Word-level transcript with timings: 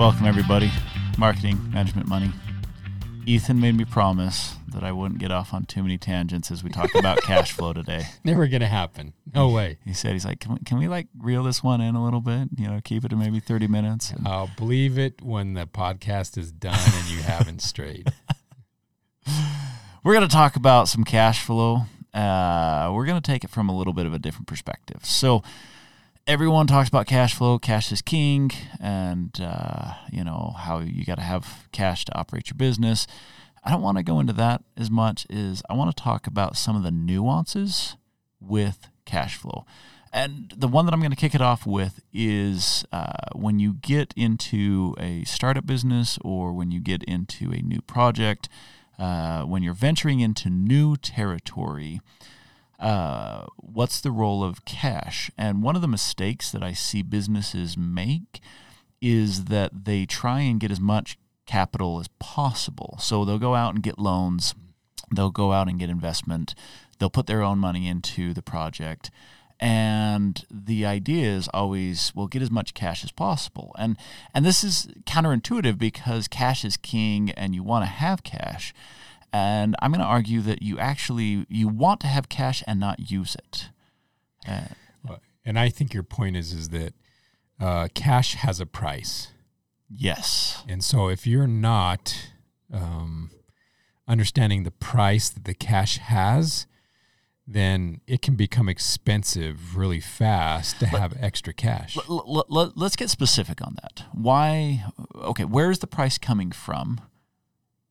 Welcome, 0.00 0.24
everybody. 0.24 0.72
Marketing, 1.18 1.58
management, 1.74 2.08
money. 2.08 2.32
Ethan 3.26 3.60
made 3.60 3.76
me 3.76 3.84
promise 3.84 4.54
that 4.72 4.82
I 4.82 4.92
wouldn't 4.92 5.20
get 5.20 5.30
off 5.30 5.52
on 5.52 5.66
too 5.66 5.82
many 5.82 5.98
tangents 5.98 6.50
as 6.50 6.64
we 6.64 6.70
talk 6.70 6.94
about 6.94 7.18
cash 7.22 7.52
flow 7.52 7.74
today. 7.74 8.04
Never 8.24 8.46
gonna 8.46 8.66
happen. 8.66 9.12
No 9.34 9.50
way. 9.50 9.76
He 9.84 9.92
said, 9.92 10.14
he's 10.14 10.24
like, 10.24 10.40
can 10.40 10.54
we, 10.54 10.60
can 10.60 10.78
we 10.78 10.88
like 10.88 11.08
reel 11.18 11.42
this 11.42 11.62
one 11.62 11.82
in 11.82 11.96
a 11.96 12.02
little 12.02 12.22
bit? 12.22 12.48
You 12.56 12.68
know, 12.68 12.80
keep 12.82 13.04
it 13.04 13.10
to 13.10 13.16
maybe 13.16 13.40
30 13.40 13.66
minutes. 13.66 14.10
And 14.10 14.26
I'll 14.26 14.50
believe 14.56 14.96
it 14.96 15.20
when 15.20 15.52
the 15.52 15.66
podcast 15.66 16.38
is 16.38 16.50
done 16.50 16.80
and 16.82 17.10
you 17.10 17.18
haven't 17.18 17.60
strayed. 17.60 18.10
we're 20.02 20.14
going 20.14 20.26
to 20.26 20.34
talk 20.34 20.56
about 20.56 20.88
some 20.88 21.04
cash 21.04 21.44
flow. 21.44 21.82
Uh, 22.14 22.90
we're 22.94 23.04
going 23.04 23.20
to 23.20 23.30
take 23.30 23.44
it 23.44 23.50
from 23.50 23.68
a 23.68 23.76
little 23.76 23.92
bit 23.92 24.06
of 24.06 24.14
a 24.14 24.18
different 24.18 24.46
perspective. 24.46 25.04
So, 25.04 25.42
everyone 26.30 26.68
talks 26.68 26.88
about 26.88 27.08
cash 27.08 27.34
flow. 27.34 27.58
Cash 27.58 27.90
is 27.90 28.00
king, 28.00 28.52
and 28.80 29.36
uh, 29.42 29.94
you 30.12 30.22
know 30.22 30.54
how 30.56 30.78
you 30.78 31.04
got 31.04 31.16
to 31.16 31.22
have 31.22 31.66
cash 31.72 32.04
to 32.04 32.16
operate 32.16 32.48
your 32.48 32.56
business. 32.56 33.08
I 33.64 33.70
don't 33.72 33.82
want 33.82 33.96
to 33.98 34.04
go 34.04 34.20
into 34.20 34.32
that 34.34 34.62
as 34.76 34.92
much 34.92 35.26
as 35.28 35.60
I 35.68 35.74
want 35.74 35.94
to 35.94 36.00
talk 36.00 36.28
about 36.28 36.56
some 36.56 36.76
of 36.76 36.84
the 36.84 36.92
nuances 36.92 37.96
with 38.40 38.86
cash 39.04 39.34
flow. 39.34 39.66
And 40.12 40.54
the 40.56 40.68
one 40.68 40.86
that 40.86 40.94
I'm 40.94 41.00
going 41.00 41.10
to 41.10 41.16
kick 41.16 41.34
it 41.34 41.40
off 41.40 41.66
with 41.66 42.00
is 42.12 42.84
uh, 42.92 43.30
when 43.34 43.58
you 43.58 43.74
get 43.74 44.14
into 44.16 44.94
a 44.98 45.24
startup 45.24 45.66
business 45.66 46.16
or 46.22 46.52
when 46.52 46.70
you 46.70 46.78
get 46.80 47.02
into 47.04 47.50
a 47.50 47.60
new 47.60 47.80
project, 47.80 48.48
uh, 49.00 49.42
when 49.42 49.64
you're 49.64 49.74
venturing 49.74 50.20
into 50.20 50.48
new 50.48 50.96
territory, 50.96 52.00
uh, 52.80 53.44
what's 53.56 54.00
the 54.00 54.10
role 54.10 54.42
of 54.42 54.64
cash? 54.64 55.30
And 55.36 55.62
one 55.62 55.76
of 55.76 55.82
the 55.82 55.88
mistakes 55.88 56.50
that 56.50 56.62
I 56.62 56.72
see 56.72 57.02
businesses 57.02 57.76
make 57.76 58.40
is 59.00 59.44
that 59.44 59.84
they 59.84 60.06
try 60.06 60.40
and 60.40 60.58
get 60.58 60.70
as 60.70 60.80
much 60.80 61.18
capital 61.46 62.00
as 62.00 62.08
possible. 62.18 62.96
So 63.00 63.24
they'll 63.24 63.38
go 63.38 63.54
out 63.54 63.74
and 63.74 63.82
get 63.82 63.98
loans, 63.98 64.54
they'll 65.14 65.30
go 65.30 65.52
out 65.52 65.68
and 65.68 65.78
get 65.78 65.90
investment, 65.90 66.54
they'll 66.98 67.10
put 67.10 67.26
their 67.26 67.42
own 67.42 67.58
money 67.58 67.86
into 67.86 68.32
the 68.32 68.42
project. 68.42 69.10
And 69.62 70.42
the 70.50 70.86
idea 70.86 71.26
is 71.36 71.48
always, 71.52 72.12
well, 72.14 72.28
get 72.28 72.40
as 72.40 72.50
much 72.50 72.72
cash 72.72 73.04
as 73.04 73.12
possible. 73.12 73.74
And 73.78 73.98
and 74.32 74.46
this 74.46 74.64
is 74.64 74.88
counterintuitive 75.04 75.76
because 75.76 76.28
cash 76.28 76.64
is 76.64 76.78
king 76.78 77.30
and 77.32 77.54
you 77.54 77.62
want 77.62 77.84
to 77.84 77.90
have 77.90 78.22
cash. 78.22 78.72
And 79.32 79.76
I'm 79.80 79.92
going 79.92 80.00
to 80.00 80.06
argue 80.06 80.40
that 80.42 80.62
you 80.62 80.78
actually 80.78 81.46
you 81.48 81.68
want 81.68 82.00
to 82.00 82.06
have 82.06 82.28
cash 82.28 82.62
and 82.66 82.80
not 82.80 83.10
use 83.10 83.36
it. 83.36 83.68
Uh, 84.46 85.16
and 85.44 85.58
I 85.58 85.68
think 85.68 85.94
your 85.94 86.02
point 86.02 86.36
is 86.36 86.52
is 86.52 86.68
that 86.70 86.94
uh, 87.60 87.88
cash 87.94 88.34
has 88.34 88.60
a 88.60 88.66
price. 88.66 89.28
Yes. 89.88 90.64
And 90.68 90.84
so 90.84 91.08
if 91.08 91.26
you're 91.26 91.46
not 91.46 92.30
um, 92.72 93.30
understanding 94.06 94.64
the 94.64 94.70
price 94.70 95.28
that 95.28 95.44
the 95.44 95.54
cash 95.54 95.98
has, 95.98 96.66
then 97.46 98.00
it 98.06 98.22
can 98.22 98.36
become 98.36 98.68
expensive 98.68 99.76
really 99.76 99.98
fast 99.98 100.78
to 100.78 100.86
have 100.86 101.14
extra 101.20 101.52
cash. 101.52 101.96
Let's 102.08 102.96
get 102.96 103.10
specific 103.10 103.60
on 103.60 103.76
that. 103.82 104.04
Why? 104.12 104.84
Okay, 105.16 105.44
where 105.44 105.70
is 105.70 105.80
the 105.80 105.88
price 105.88 106.16
coming 106.18 106.52
from, 106.52 107.00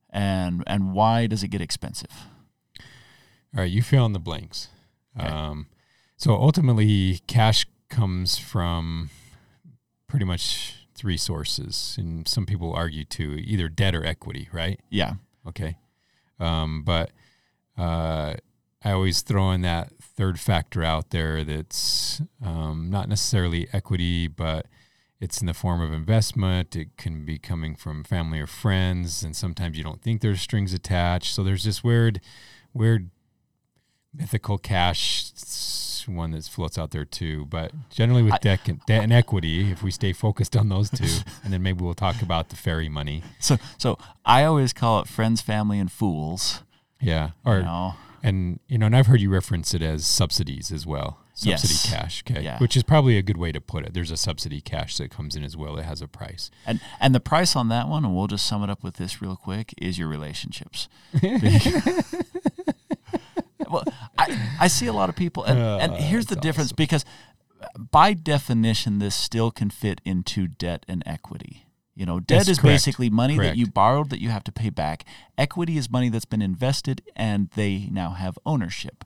and 0.09 0.63
and 0.67 0.93
why 0.93 1.27
does 1.27 1.43
it 1.43 1.49
get 1.49 1.61
expensive? 1.61 2.11
All 3.55 3.61
right, 3.61 3.71
you 3.71 3.81
fill 3.81 4.05
in 4.05 4.13
the 4.13 4.19
blanks. 4.19 4.69
Okay. 5.19 5.27
Um, 5.27 5.67
so 6.17 6.33
ultimately, 6.33 7.21
cash 7.27 7.65
comes 7.89 8.37
from 8.37 9.09
pretty 10.07 10.25
much 10.25 10.87
three 10.93 11.17
sources, 11.17 11.95
and 11.97 12.27
some 12.27 12.45
people 12.45 12.73
argue 12.73 13.05
to 13.05 13.39
either 13.39 13.69
debt 13.69 13.95
or 13.95 14.05
equity, 14.05 14.49
right? 14.51 14.79
Yeah. 14.89 15.13
Okay. 15.47 15.77
Um, 16.39 16.83
but 16.83 17.11
uh, 17.77 18.35
I 18.83 18.91
always 18.91 19.21
throw 19.21 19.51
in 19.51 19.61
that 19.61 19.93
third 20.01 20.39
factor 20.39 20.83
out 20.83 21.11
there 21.11 21.43
that's 21.43 22.21
um, 22.43 22.89
not 22.89 23.09
necessarily 23.09 23.67
equity, 23.73 24.27
but 24.27 24.67
it's 25.19 25.41
in 25.41 25.47
the 25.47 25.53
form 25.53 25.81
of 25.81 25.91
investment. 25.91 26.75
It 26.75 26.95
can 26.97 27.25
be 27.25 27.37
coming 27.37 27.75
from 27.75 28.03
family 28.03 28.39
or 28.39 28.47
friends, 28.47 29.23
and 29.23 29.35
sometimes 29.35 29.77
you 29.77 29.83
don't 29.83 30.01
think 30.01 30.21
there's 30.21 30.41
strings 30.41 30.73
attached. 30.73 31.33
So 31.33 31.43
there's 31.43 31.63
this 31.63 31.83
weird, 31.83 32.21
weird 32.73 33.09
mythical 34.13 34.57
cash 34.57 35.31
one 36.07 36.31
that 36.31 36.43
floats 36.45 36.77
out 36.77 36.91
there 36.91 37.05
too. 37.05 37.45
But 37.45 37.71
generally 37.89 38.23
with 38.23 38.39
debt 38.41 38.67
and, 38.67 38.79
debt 38.85 39.03
and 39.03 39.13
equity, 39.13 39.71
if 39.71 39.83
we 39.83 39.91
stay 39.91 40.13
focused 40.13 40.55
on 40.55 40.69
those 40.69 40.89
two, 40.89 41.05
and 41.43 41.53
then 41.53 41.61
maybe 41.61 41.83
we'll 41.83 41.93
talk 41.93 42.21
about 42.21 42.49
the 42.49 42.55
fairy 42.55 42.89
money. 42.89 43.23
So 43.39 43.57
so 43.77 43.97
I 44.25 44.43
always 44.43 44.73
call 44.73 45.01
it 45.01 45.07
friends, 45.07 45.41
family, 45.41 45.79
and 45.79 45.91
fools. 45.91 46.63
Yeah. 47.01 47.31
Or 47.45 47.57
you 47.57 47.63
know? 47.63 47.93
and 48.23 48.59
you 48.67 48.77
know, 48.77 48.87
and 48.87 48.95
I've 48.95 49.07
heard 49.07 49.21
you 49.21 49.29
reference 49.29 49.73
it 49.73 49.81
as 49.81 50.05
subsidies 50.05 50.71
as 50.71 50.85
well. 50.85 51.19
Subsidy 51.39 51.73
Yes. 51.73 51.89
cash, 51.89 52.23
okay, 52.29 52.43
Yeah. 52.43 52.57
which 52.59 52.75
is 52.75 52.83
probably 52.83 53.17
a 53.17 53.21
good 53.21 53.37
way 53.37 53.51
to 53.51 53.61
put 53.61 53.85
it. 53.85 53.93
There's 53.93 54.11
a 54.11 54.17
subsidy 54.17 54.59
cash 54.61 54.97
that 54.97 55.09
comes 55.09 55.35
in 55.35 55.43
as 55.43 55.55
well. 55.55 55.77
It 55.77 55.85
has 55.85 56.01
a 56.01 56.07
price. 56.07 56.51
And 56.65 56.81
and 56.99 57.15
the 57.15 57.19
price 57.19 57.55
on 57.55 57.69
that 57.69 57.87
one, 57.87 58.03
and 58.03 58.13
we'll 58.15 58.27
just 58.27 58.45
sum 58.45 58.63
it 58.63 58.69
up 58.69 58.83
with 58.83 58.95
this 58.97 59.21
real 59.21 59.35
quick, 59.35 59.73
is 59.77 59.97
your 59.97 60.07
relationships. 60.09 60.89
well, 63.69 63.83
I, 64.17 64.49
I 64.61 64.67
see 64.67 64.87
a 64.87 64.93
lot 64.93 65.09
of 65.09 65.15
people, 65.15 65.43
and, 65.43 65.59
ah, 65.59 65.77
and 65.79 65.93
Oh, 65.93 65.95
here's 65.95 66.25
the 66.27 66.35
difference 66.35 66.67
awesome. 66.69 66.75
because 66.77 67.05
by 67.91 68.13
definition, 68.13 68.99
this 68.99 69.15
still 69.15 69.51
can 69.51 69.69
fit 69.69 70.01
into 70.05 70.47
debt 70.47 70.85
and 70.87 71.03
equity. 71.05 71.65
You 71.95 72.05
know, 72.05 72.19
debt 72.21 72.39
Yes, 72.39 72.47
is 72.47 72.59
correct. 72.59 72.73
basically 72.75 73.09
money 73.09 73.37
that 73.37 73.57
you 73.57 73.67
borrowed 73.67 74.09
that 74.09 74.21
you 74.21 74.29
have 74.29 74.45
to 74.45 74.51
pay 74.53 74.69
back. 74.69 75.03
Equity 75.37 75.77
is 75.77 75.89
money 75.89 76.07
that's 76.07 76.23
been 76.25 76.41
invested 76.41 77.01
and 77.15 77.49
they 77.55 77.89
now 77.91 78.11
have 78.11 78.39
ownership. 78.45 79.03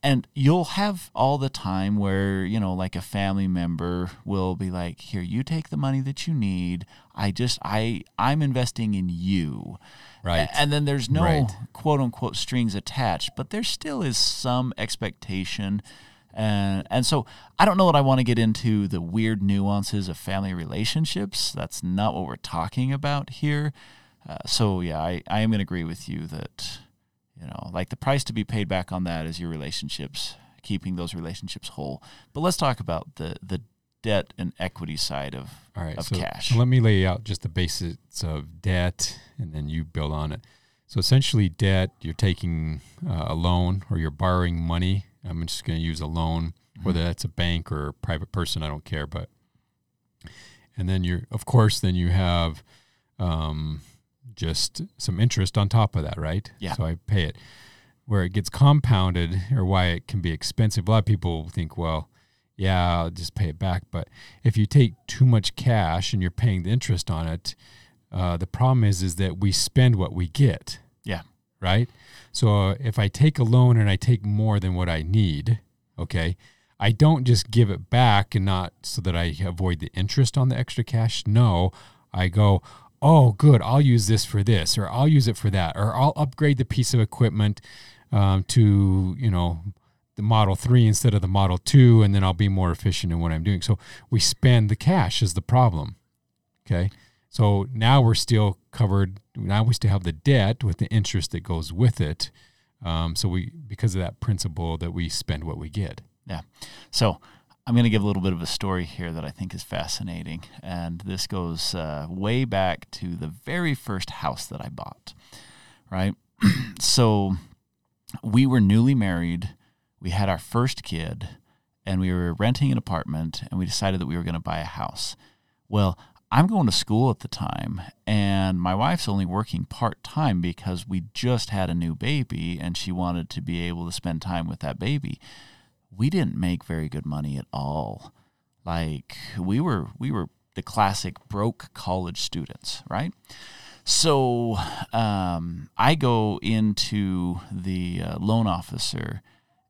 And 0.00 0.28
you'll 0.32 0.64
have 0.64 1.10
all 1.12 1.38
the 1.38 1.48
time 1.48 1.96
where, 1.96 2.44
you 2.44 2.60
know, 2.60 2.72
like 2.72 2.94
a 2.94 3.00
family 3.00 3.48
member 3.48 4.10
will 4.24 4.54
be 4.54 4.70
like, 4.70 5.00
"Here, 5.00 5.20
you 5.22 5.42
take 5.42 5.70
the 5.70 5.76
money 5.76 6.00
that 6.02 6.26
you 6.28 6.34
need. 6.34 6.86
I 7.16 7.32
just 7.32 7.58
I 7.64 8.02
I'm 8.16 8.40
investing 8.40 8.94
in 8.94 9.08
you." 9.08 9.76
Right. 10.22 10.48
And 10.54 10.72
then 10.72 10.84
there's 10.84 11.10
no 11.10 11.22
Right. 11.24 11.50
quote 11.72 12.00
unquote 12.00 12.36
strings 12.36 12.76
attached, 12.76 13.30
but 13.36 13.50
there 13.50 13.64
still 13.64 14.02
is 14.02 14.16
some 14.16 14.72
expectation. 14.78 15.82
And, 16.32 16.86
and 16.90 17.04
so 17.04 17.26
I 17.58 17.64
don't 17.64 17.76
know 17.76 17.86
that 17.86 17.96
I 17.98 18.00
want 18.00 18.20
to 18.20 18.24
get 18.24 18.38
into 18.38 18.86
the 18.86 19.00
weird 19.00 19.42
nuances 19.42 20.08
of 20.08 20.16
family 20.16 20.54
relationships. 20.54 21.50
That's 21.50 21.82
not 21.82 22.14
what 22.14 22.26
we're 22.26 22.36
talking 22.36 22.92
about 22.92 23.30
here. 23.30 23.72
Uh, 24.28 24.36
so, 24.46 24.80
yeah, 24.80 25.00
I, 25.00 25.22
I 25.28 25.40
am 25.40 25.50
going 25.50 25.58
to 25.58 25.62
agree 25.62 25.82
with 25.84 26.08
you 26.08 26.26
that, 26.26 26.78
you 27.40 27.46
know, 27.46 27.70
like 27.72 27.88
the 27.90 27.96
price 27.96 28.24
to 28.24 28.32
be 28.32 28.44
paid 28.44 28.68
back 28.68 28.92
on 28.92 29.04
that 29.04 29.26
is 29.26 29.38
your 29.40 29.48
relationships, 29.48 30.34
keeping 30.62 30.96
those 30.96 31.14
relationships 31.14 31.68
whole. 31.68 32.02
But 32.32 32.40
let's 32.40 32.56
talk 32.56 32.80
about 32.80 33.16
the, 33.16 33.36
the 33.42 33.60
debt 34.02 34.32
and 34.38 34.52
equity 34.58 34.96
side 34.96 35.34
of, 35.34 35.50
All 35.76 35.84
right. 35.84 35.96
of 35.98 36.06
so, 36.06 36.16
cash. 36.16 36.54
let 36.54 36.68
me 36.68 36.80
lay 36.80 37.06
out 37.06 37.24
just 37.24 37.42
the 37.42 37.48
basics 37.48 38.22
of 38.22 38.60
debt, 38.60 39.18
and 39.38 39.52
then 39.52 39.68
you 39.68 39.84
build 39.84 40.12
on 40.12 40.32
it. 40.32 40.40
So 40.86 40.98
essentially, 40.98 41.48
debt 41.48 41.90
you're 42.00 42.14
taking 42.14 42.80
uh, 43.06 43.26
a 43.28 43.34
loan 43.34 43.82
or 43.90 43.98
you're 43.98 44.10
borrowing 44.10 44.58
money. 44.60 45.04
I'm 45.28 45.46
just 45.46 45.64
going 45.64 45.78
to 45.78 45.84
use 45.84 46.00
a 46.00 46.06
loan, 46.06 46.54
whether 46.82 47.04
that's 47.04 47.24
a 47.24 47.28
bank 47.28 47.70
or 47.70 47.88
a 47.88 47.92
private 47.92 48.32
person. 48.32 48.62
I 48.62 48.68
don't 48.68 48.84
care, 48.84 49.06
but 49.06 49.28
and 50.78 50.88
then 50.88 51.04
you're 51.04 51.24
of 51.30 51.44
course 51.44 51.80
then 51.80 51.94
you 51.94 52.08
have 52.08 52.62
um, 53.18 53.82
just 54.34 54.82
some 54.96 55.20
interest 55.20 55.58
on 55.58 55.68
top 55.68 55.96
of 55.96 56.02
that, 56.02 56.18
right? 56.18 56.50
Yeah. 56.58 56.74
So 56.74 56.84
I 56.84 56.96
pay 57.06 57.24
it. 57.24 57.36
Where 58.06 58.24
it 58.24 58.30
gets 58.30 58.48
compounded, 58.48 59.42
or 59.54 59.64
why 59.66 59.86
it 59.86 60.08
can 60.08 60.20
be 60.20 60.32
expensive. 60.32 60.88
A 60.88 60.90
lot 60.90 60.98
of 60.98 61.04
people 61.04 61.48
think, 61.50 61.76
well, 61.76 62.08
yeah, 62.56 62.98
I'll 62.98 63.10
just 63.10 63.34
pay 63.34 63.50
it 63.50 63.58
back. 63.58 63.82
But 63.90 64.08
if 64.42 64.56
you 64.56 64.64
take 64.64 64.94
too 65.06 65.26
much 65.26 65.56
cash 65.56 66.12
and 66.12 66.22
you're 66.22 66.30
paying 66.30 66.62
the 66.62 66.70
interest 66.70 67.10
on 67.10 67.26
it, 67.28 67.54
uh, 68.10 68.36
the 68.36 68.46
problem 68.46 68.82
is 68.84 69.02
is 69.02 69.16
that 69.16 69.38
we 69.38 69.52
spend 69.52 69.96
what 69.96 70.14
we 70.14 70.28
get, 70.28 70.78
yeah. 71.04 71.22
right? 71.60 71.88
So 72.32 72.76
if 72.80 72.98
I 72.98 73.08
take 73.08 73.38
a 73.38 73.44
loan 73.44 73.76
and 73.76 73.90
I 73.90 73.96
take 73.96 74.24
more 74.24 74.58
than 74.58 74.74
what 74.74 74.88
I 74.88 75.02
need, 75.02 75.60
okay, 75.98 76.36
I 76.80 76.92
don't 76.92 77.24
just 77.24 77.50
give 77.50 77.70
it 77.70 77.90
back 77.90 78.34
and 78.34 78.44
not 78.44 78.72
so 78.82 79.02
that 79.02 79.16
I 79.16 79.34
avoid 79.44 79.80
the 79.80 79.90
interest 79.94 80.38
on 80.38 80.48
the 80.48 80.56
extra 80.56 80.84
cash. 80.84 81.26
No, 81.26 81.72
I 82.12 82.28
go, 82.28 82.62
oh, 83.00 83.32
good, 83.32 83.62
I'll 83.62 83.80
use 83.80 84.06
this 84.06 84.24
for 84.24 84.42
this, 84.42 84.76
or 84.76 84.88
I'll 84.88 85.08
use 85.08 85.28
it 85.28 85.36
for 85.36 85.50
that, 85.50 85.76
or 85.76 85.94
I'll 85.94 86.12
upgrade 86.16 86.58
the 86.58 86.64
piece 86.64 86.94
of 86.94 87.00
equipment 87.00 87.60
um, 88.12 88.44
to, 88.44 89.16
you 89.18 89.30
know, 89.30 89.60
the 90.16 90.22
Model 90.22 90.56
3 90.56 90.86
instead 90.86 91.14
of 91.14 91.20
the 91.20 91.28
Model 91.28 91.58
2, 91.58 92.02
and 92.02 92.14
then 92.14 92.24
I'll 92.24 92.32
be 92.32 92.48
more 92.48 92.72
efficient 92.72 93.12
in 93.12 93.20
what 93.20 93.30
I'm 93.30 93.44
doing. 93.44 93.62
So 93.62 93.78
we 94.10 94.18
spend 94.18 94.68
the 94.68 94.76
cash 94.76 95.22
is 95.22 95.34
the 95.34 95.42
problem. 95.42 95.94
Okay. 96.66 96.90
So 97.30 97.66
now 97.72 98.00
we're 98.00 98.14
still 98.14 98.58
covered. 98.72 99.20
Now 99.36 99.62
we 99.62 99.74
still 99.74 99.90
have 99.90 100.02
the 100.02 100.12
debt 100.12 100.64
with 100.64 100.78
the 100.78 100.86
interest 100.86 101.30
that 101.30 101.44
goes 101.44 101.72
with 101.72 102.00
it. 102.00 102.32
Um, 102.84 103.14
so 103.14 103.28
we, 103.28 103.52
because 103.66 103.94
of 103.94 104.00
that 104.00 104.18
principle, 104.18 104.76
that 104.78 104.92
we 104.92 105.08
spend 105.08 105.44
what 105.44 105.56
we 105.56 105.68
get. 105.68 106.02
Yeah. 106.26 106.40
So 106.90 107.20
I'm 107.68 107.74
going 107.74 107.84
to 107.84 107.90
give 107.90 108.02
a 108.02 108.06
little 108.06 108.22
bit 108.22 108.32
of 108.32 108.40
a 108.40 108.46
story 108.46 108.86
here 108.86 109.12
that 109.12 109.26
I 109.26 109.28
think 109.28 109.54
is 109.54 109.62
fascinating. 109.62 110.42
And 110.62 111.02
this 111.02 111.26
goes 111.26 111.74
uh, 111.74 112.06
way 112.08 112.46
back 112.46 112.90
to 112.92 113.14
the 113.14 113.26
very 113.26 113.74
first 113.74 114.08
house 114.08 114.46
that 114.46 114.64
I 114.64 114.70
bought, 114.70 115.12
right? 115.90 116.14
so 116.80 117.34
we 118.24 118.46
were 118.46 118.58
newly 118.58 118.94
married. 118.94 119.50
We 120.00 120.08
had 120.10 120.30
our 120.30 120.38
first 120.38 120.82
kid 120.82 121.28
and 121.84 122.00
we 122.00 122.10
were 122.10 122.32
renting 122.32 122.72
an 122.72 122.78
apartment 122.78 123.42
and 123.50 123.58
we 123.58 123.66
decided 123.66 124.00
that 124.00 124.06
we 124.06 124.16
were 124.16 124.22
going 124.22 124.32
to 124.32 124.40
buy 124.40 124.60
a 124.60 124.64
house. 124.64 125.14
Well, 125.68 125.98
I'm 126.32 126.46
going 126.46 126.64
to 126.64 126.72
school 126.72 127.10
at 127.10 127.20
the 127.20 127.28
time, 127.28 127.80
and 128.06 128.60
my 128.60 128.74
wife's 128.74 129.08
only 129.08 129.24
working 129.24 129.64
part 129.64 130.02
time 130.02 130.40
because 130.40 130.88
we 130.88 131.04
just 131.12 131.50
had 131.50 131.68
a 131.68 131.74
new 131.74 131.94
baby 131.94 132.58
and 132.58 132.78
she 132.78 132.92
wanted 132.92 133.28
to 133.30 133.42
be 133.42 133.62
able 133.62 133.84
to 133.86 133.92
spend 133.92 134.22
time 134.22 134.48
with 134.48 134.60
that 134.60 134.78
baby. 134.78 135.20
We 135.96 136.10
didn't 136.10 136.36
make 136.36 136.64
very 136.64 136.88
good 136.88 137.06
money 137.06 137.36
at 137.36 137.46
all. 137.52 138.12
Like 138.64 139.16
we 139.38 139.60
were 139.60 139.88
we 139.98 140.10
were 140.10 140.28
the 140.54 140.62
classic 140.62 141.16
broke 141.28 141.72
college 141.74 142.20
students, 142.20 142.82
right? 142.88 143.12
So 143.84 144.58
um, 144.92 145.70
I 145.78 145.94
go 145.94 146.38
into 146.42 147.40
the 147.50 148.02
uh, 148.04 148.18
loan 148.20 148.46
officer 148.46 149.22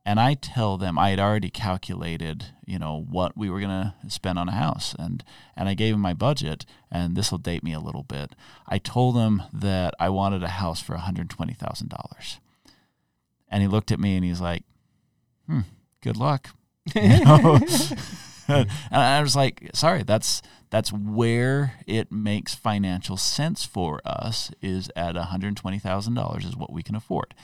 and 0.09 0.19
I 0.19 0.35
tell 0.35 0.79
them 0.79 0.99
I 0.99 1.11
had 1.11 1.21
already 1.21 1.51
calculated, 1.51 2.47
you 2.65 2.79
know, 2.79 3.07
what 3.11 3.37
we 3.37 3.51
were 3.51 3.61
going 3.61 3.69
to 3.69 3.95
spend 4.09 4.39
on 4.39 4.49
a 4.49 4.53
house, 4.53 4.95
and 4.99 5.23
and 5.55 5.69
I 5.69 5.75
gave 5.75 5.93
him 5.93 6.01
my 6.01 6.15
budget, 6.15 6.65
and 6.91 7.15
this 7.15 7.31
will 7.31 7.37
date 7.39 7.63
me 7.63 7.75
a 7.75 7.79
little 7.79 8.05
bit. 8.05 8.35
I 8.67 8.79
told 8.79 9.17
him 9.17 9.43
that 9.53 9.93
I 10.01 10.09
wanted 10.09 10.43
a 10.43 10.49
house 10.49 10.81
for 10.81 10.95
one 10.95 11.03
hundred 11.03 11.29
twenty 11.29 11.53
thousand 11.53 11.91
dollars, 11.91 12.41
and 13.51 13.61
he 13.61 13.69
looked 13.69 13.93
at 13.93 14.01
me 14.01 14.17
and 14.17 14.25
he's 14.25 14.41
like, 14.41 14.63
"Hmm, 15.47 15.61
good 16.03 16.17
luck." 16.17 16.51
and 16.95 18.69
I 18.91 19.21
was 19.21 19.37
like, 19.37 19.71
"Sorry, 19.75 20.03
that's 20.03 20.43
that's 20.71 20.93
where 20.93 21.75
it 21.87 22.11
makes 22.13 22.55
financial 22.55 23.17
sense 23.17 23.65
for 23.65 24.01
us. 24.05 24.51
Is 24.63 24.91
at 24.97 25.15
one 25.15 25.25
hundred 25.25 25.57
twenty 25.57 25.79
thousand 25.79 26.15
dollars 26.15 26.45
is 26.45 26.57
what 26.57 26.73
we 26.73 26.83
can 26.83 26.95
afford." 26.95 27.35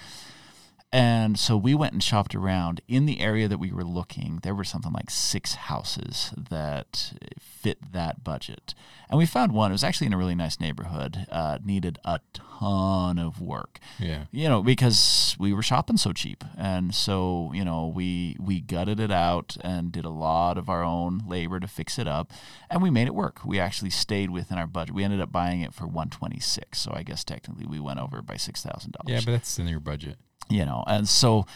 And 0.95 1.37
so 1.37 1.57
we 1.57 1.75
went 1.75 1.93
and 1.93 2.01
shopped 2.01 2.37
around 2.37 2.81
in 2.87 3.05
the 3.05 3.19
area 3.19 3.49
that 3.49 3.59
we 3.59 3.73
were 3.73 3.83
looking. 3.83 4.39
There 4.45 4.55
were 4.55 4.63
something 4.63 4.93
like 4.93 5.11
six 5.11 5.55
houses 5.55 6.33
that 6.37 7.15
fit 7.41 7.93
that 7.93 8.23
budget. 8.23 8.75
And 9.11 9.19
we 9.19 9.27
found 9.27 9.51
one. 9.51 9.73
It 9.73 9.75
was 9.75 9.83
actually 9.83 10.07
in 10.07 10.13
a 10.13 10.17
really 10.17 10.37
nice 10.37 10.61
neighborhood. 10.61 11.27
Uh, 11.33 11.59
needed 11.65 11.99
a 12.05 12.21
ton 12.33 13.19
of 13.19 13.41
work. 13.41 13.81
Yeah. 13.99 14.27
You 14.31 14.49
know, 14.49 14.63
because 14.63 15.35
we 15.37 15.53
were 15.53 15.65
shopping 15.65 15.97
so 15.97 16.13
cheap. 16.13 16.45
And 16.57 16.95
so, 16.95 17.51
you 17.53 17.65
know, 17.65 17.89
we 17.93 18.37
we 18.39 18.61
gutted 18.61 19.01
it 19.01 19.11
out 19.11 19.57
and 19.63 19.91
did 19.91 20.05
a 20.05 20.11
lot 20.11 20.59
of 20.59 20.69
our 20.69 20.85
own 20.85 21.25
labor 21.27 21.59
to 21.59 21.67
fix 21.67 21.99
it 21.99 22.07
up. 22.07 22.31
And 22.71 22.81
we 22.81 22.91
made 22.91 23.09
it 23.09 23.17
work. 23.17 23.45
We 23.45 23.59
actually 23.59 23.91
stayed 23.91 24.31
within 24.31 24.59
our 24.59 24.69
budget. 24.69 24.95
We 24.95 25.03
ended 25.03 25.21
up 25.21 25.33
buying 25.33 25.61
it 25.61 25.75
for 25.75 25.89
126. 25.89 26.79
So 26.79 26.93
I 26.95 27.03
guess 27.03 27.25
technically 27.25 27.67
we 27.67 27.81
went 27.81 27.99
over 27.99 28.23
by 28.23 28.35
$6,000. 28.35 28.95
Yeah, 29.07 29.23
but 29.25 29.33
that's 29.33 29.59
in 29.59 29.67
your 29.67 29.81
budget 29.81 30.19
you 30.49 30.65
know 30.65 30.85
and 30.87 31.09
so 31.09 31.47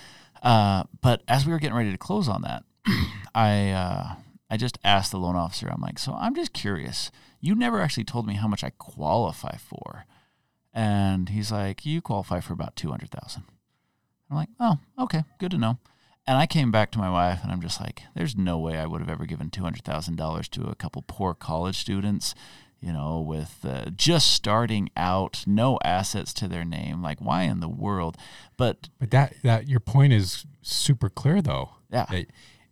uh, 0.42 0.84
but 1.02 1.22
as 1.26 1.44
we 1.44 1.52
were 1.52 1.58
getting 1.58 1.76
ready 1.76 1.90
to 1.90 1.98
close 1.98 2.28
on 2.28 2.42
that 2.42 2.64
i 3.34 3.70
uh, 3.70 4.14
i 4.50 4.56
just 4.56 4.78
asked 4.84 5.10
the 5.10 5.18
loan 5.18 5.36
officer 5.36 5.68
i'm 5.68 5.80
like 5.80 5.98
so 5.98 6.14
i'm 6.14 6.34
just 6.34 6.52
curious. 6.52 7.10
You 7.40 7.54
never 7.54 7.80
actually 7.80 8.04
told 8.04 8.26
me 8.26 8.34
how 8.34 8.48
much 8.48 8.64
i 8.64 8.70
qualify 8.70 9.58
for. 9.58 10.06
And 10.74 11.28
he's 11.28 11.52
like 11.52 11.86
you 11.86 12.00
qualify 12.00 12.40
for 12.40 12.52
about 12.52 12.76
200000 12.76 13.44
i'm 14.30 14.36
like 14.36 14.48
oh 14.60 14.78
okay 14.98 15.24
good 15.38 15.50
to 15.52 15.58
know. 15.58 15.78
And 16.28 16.36
I 16.36 16.46
came 16.46 16.70
back 16.70 16.90
to 16.90 16.98
my 16.98 17.08
wife 17.08 17.40
and 17.42 17.50
I'm 17.50 17.62
just 17.62 17.80
like, 17.80 18.02
there's 18.14 18.36
no 18.36 18.58
way 18.58 18.76
I 18.76 18.84
would 18.84 19.00
have 19.00 19.08
ever 19.08 19.24
given 19.24 19.48
$200,000 19.48 20.48
to 20.50 20.68
a 20.68 20.74
couple 20.74 21.02
poor 21.08 21.32
college 21.32 21.78
students 21.78 22.34
you 22.80 22.92
know, 22.92 23.20
with 23.20 23.58
uh, 23.64 23.86
just 23.96 24.32
starting 24.32 24.90
out, 24.96 25.44
no 25.46 25.78
assets 25.84 26.32
to 26.34 26.48
their 26.48 26.64
name. 26.64 27.02
Like, 27.02 27.20
why 27.20 27.42
in 27.42 27.60
the 27.60 27.68
world? 27.68 28.16
But 28.56 28.88
but 28.98 29.10
that 29.10 29.34
that 29.42 29.68
your 29.68 29.80
point 29.80 30.12
is 30.12 30.46
super 30.62 31.08
clear, 31.08 31.42
though. 31.42 31.70
Yeah. 31.90 32.06
That 32.10 32.26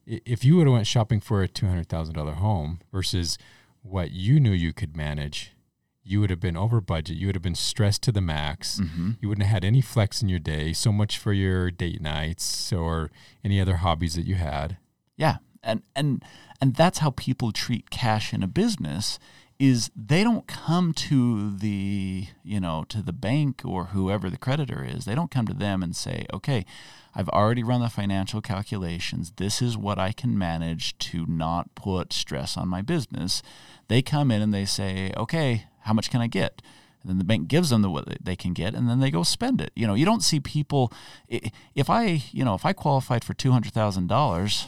if 0.07 0.45
you 0.45 0.57
would 0.57 0.67
have 0.67 0.75
went 0.75 0.87
shopping 0.87 1.21
for 1.21 1.43
a 1.43 1.49
two 1.49 1.67
hundred 1.67 1.89
thousand 1.89 2.15
dollar 2.15 2.35
home 2.35 2.81
versus 2.93 3.37
what 3.83 4.13
you 4.13 4.39
knew 4.39 4.53
you 4.53 4.73
could 4.73 4.97
manage, 4.97 5.53
you 6.05 6.21
would 6.21 6.31
have 6.31 6.41
been 6.41 6.57
over 6.57 6.81
budget. 6.81 7.17
You 7.17 7.27
would 7.27 7.35
have 7.35 7.43
been 7.43 7.57
stressed 7.57 8.03
to 8.05 8.13
the 8.13 8.21
max. 8.21 8.79
Mm-hmm. 8.79 9.13
You 9.21 9.29
wouldn't 9.29 9.47
have 9.47 9.55
had 9.55 9.65
any 9.65 9.81
flex 9.81 10.23
in 10.23 10.29
your 10.29 10.39
day. 10.39 10.73
So 10.73 10.93
much 10.93 11.19
for 11.19 11.33
your 11.33 11.71
date 11.73 12.01
nights 12.01 12.73
or 12.73 13.11
any 13.45 13.61
other 13.61 13.77
hobbies 13.77 14.15
that 14.15 14.27
you 14.27 14.37
had. 14.37 14.77
Yeah, 15.17 15.39
and 15.65 15.83
and 15.97 16.25
and 16.61 16.77
that's 16.77 16.99
how 16.99 17.11
people 17.11 17.51
treat 17.51 17.91
cash 17.91 18.33
in 18.33 18.45
a 18.45 18.49
business 18.49 19.19
is 19.59 19.91
they 19.97 20.23
don't 20.23 20.47
come 20.47 20.93
to 20.93 21.57
the 21.57 22.27
you 22.45 22.61
know 22.61 22.85
to 22.89 23.03
the 23.03 23.13
bank 23.13 23.63
or 23.65 23.87
whoever 23.87 24.29
the 24.29 24.37
creditor 24.37 24.85
is. 24.85 25.05
They 25.05 25.15
don't 25.15 25.31
come 25.31 25.47
to 25.47 25.55
them 25.55 25.83
and 25.83 25.97
say 25.97 26.27
okay 26.33 26.65
i've 27.15 27.29
already 27.31 27.63
run 27.63 27.81
the 27.81 27.89
financial 27.89 28.41
calculations. 28.41 29.33
This 29.37 29.63
is 29.63 29.77
what 29.77 29.99
i 29.99 30.13
can 30.13 30.37
manage 30.37 30.97
to 30.99 31.25
not 31.27 31.75
put 31.75 32.13
stress 32.13 32.57
on 32.57 32.69
my 32.69 32.83
business. 32.83 33.43
They 33.89 34.03
come 34.03 34.31
in 34.31 34.43
and 34.43 34.53
they 34.53 34.67
say 34.67 35.13
okay 35.17 35.67
how 35.81 35.95
much 35.95 36.11
can 36.11 36.21
i 36.21 36.27
get? 36.27 36.61
And 37.01 37.11
then 37.11 37.19
the 37.19 37.25
bank 37.25 37.49
gives 37.49 37.71
them 37.71 37.83
the 37.83 37.91
what 37.91 38.09
they 38.23 38.37
can 38.37 38.53
get 38.53 38.75
and 38.75 38.89
then 38.89 39.01
they 39.01 39.11
go 39.11 39.23
spend 39.23 39.61
it. 39.61 39.73
You 39.75 39.87
know 39.87 39.95
you 39.95 40.05
don't 40.05 40.23
see 40.23 40.41
people 40.41 40.93
if 41.29 41.89
i 41.89 42.23
you 42.31 42.45
know 42.45 42.55
if 42.55 42.67
i 42.67 42.73
qualified 42.73 43.25
for 43.25 43.33
$200000 43.33 44.67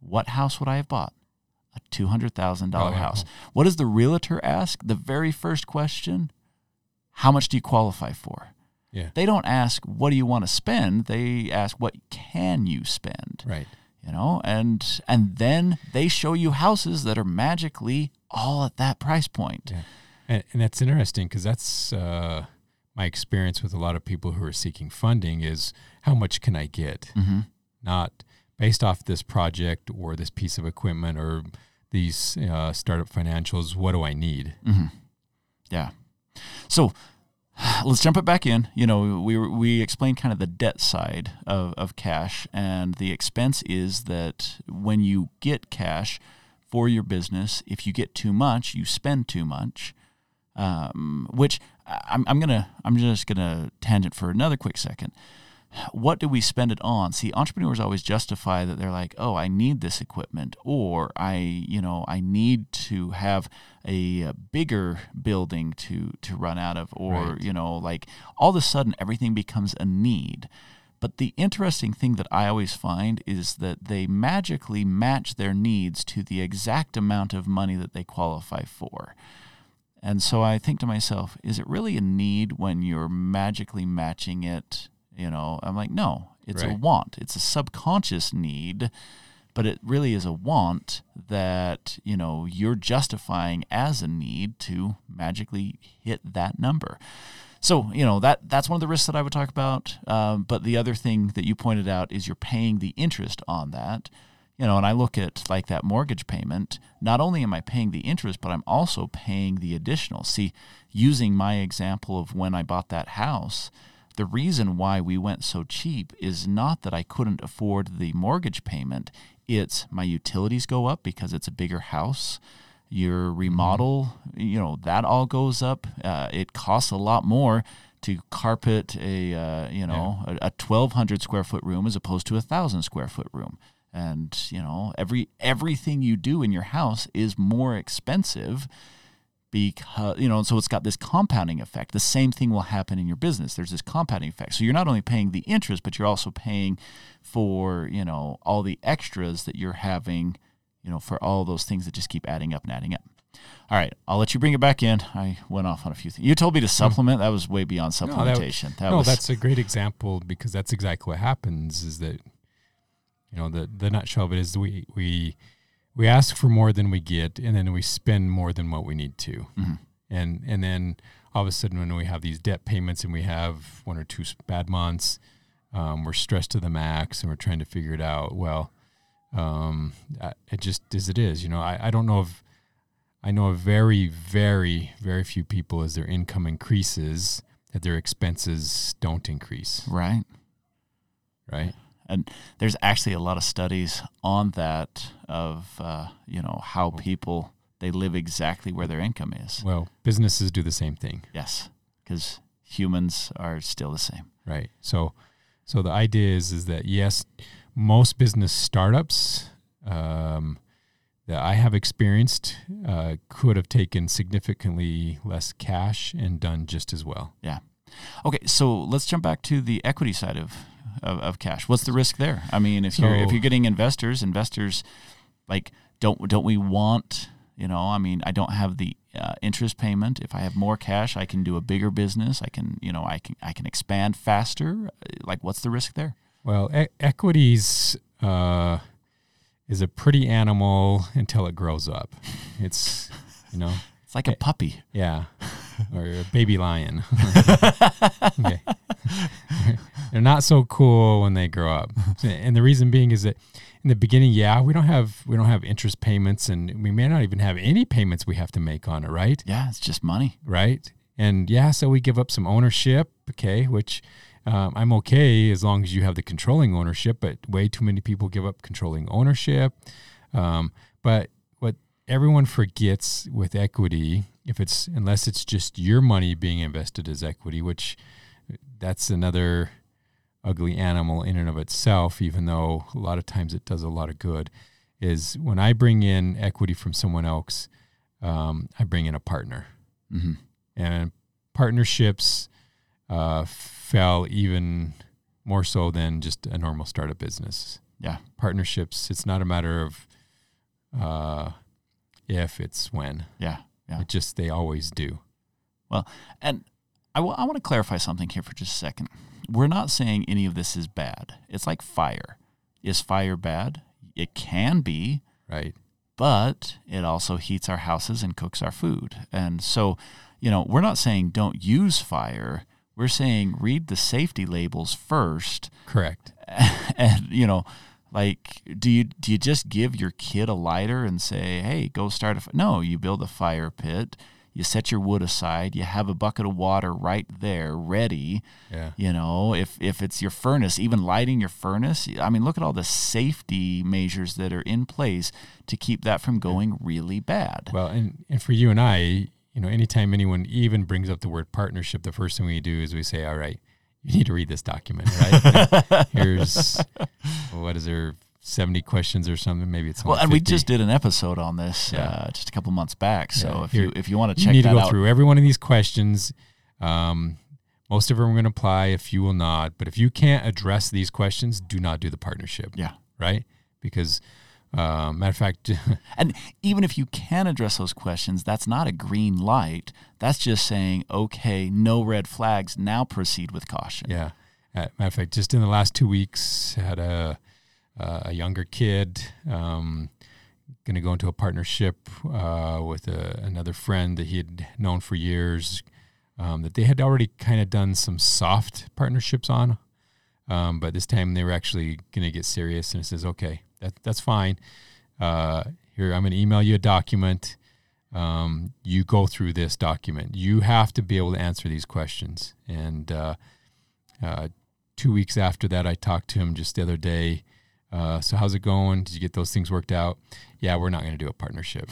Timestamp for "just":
52.96-53.26, 151.94-152.08, 180.60-180.94, 216.66-216.92, 259.80-260.02, 275.44-275.78, 296.20-296.46, 304.08-304.36, 308.54-308.72, 329.38-329.68, 360.40-360.68, 362.30-362.48, 380.38-380.66, 385.32-385.54, 416.54-416.76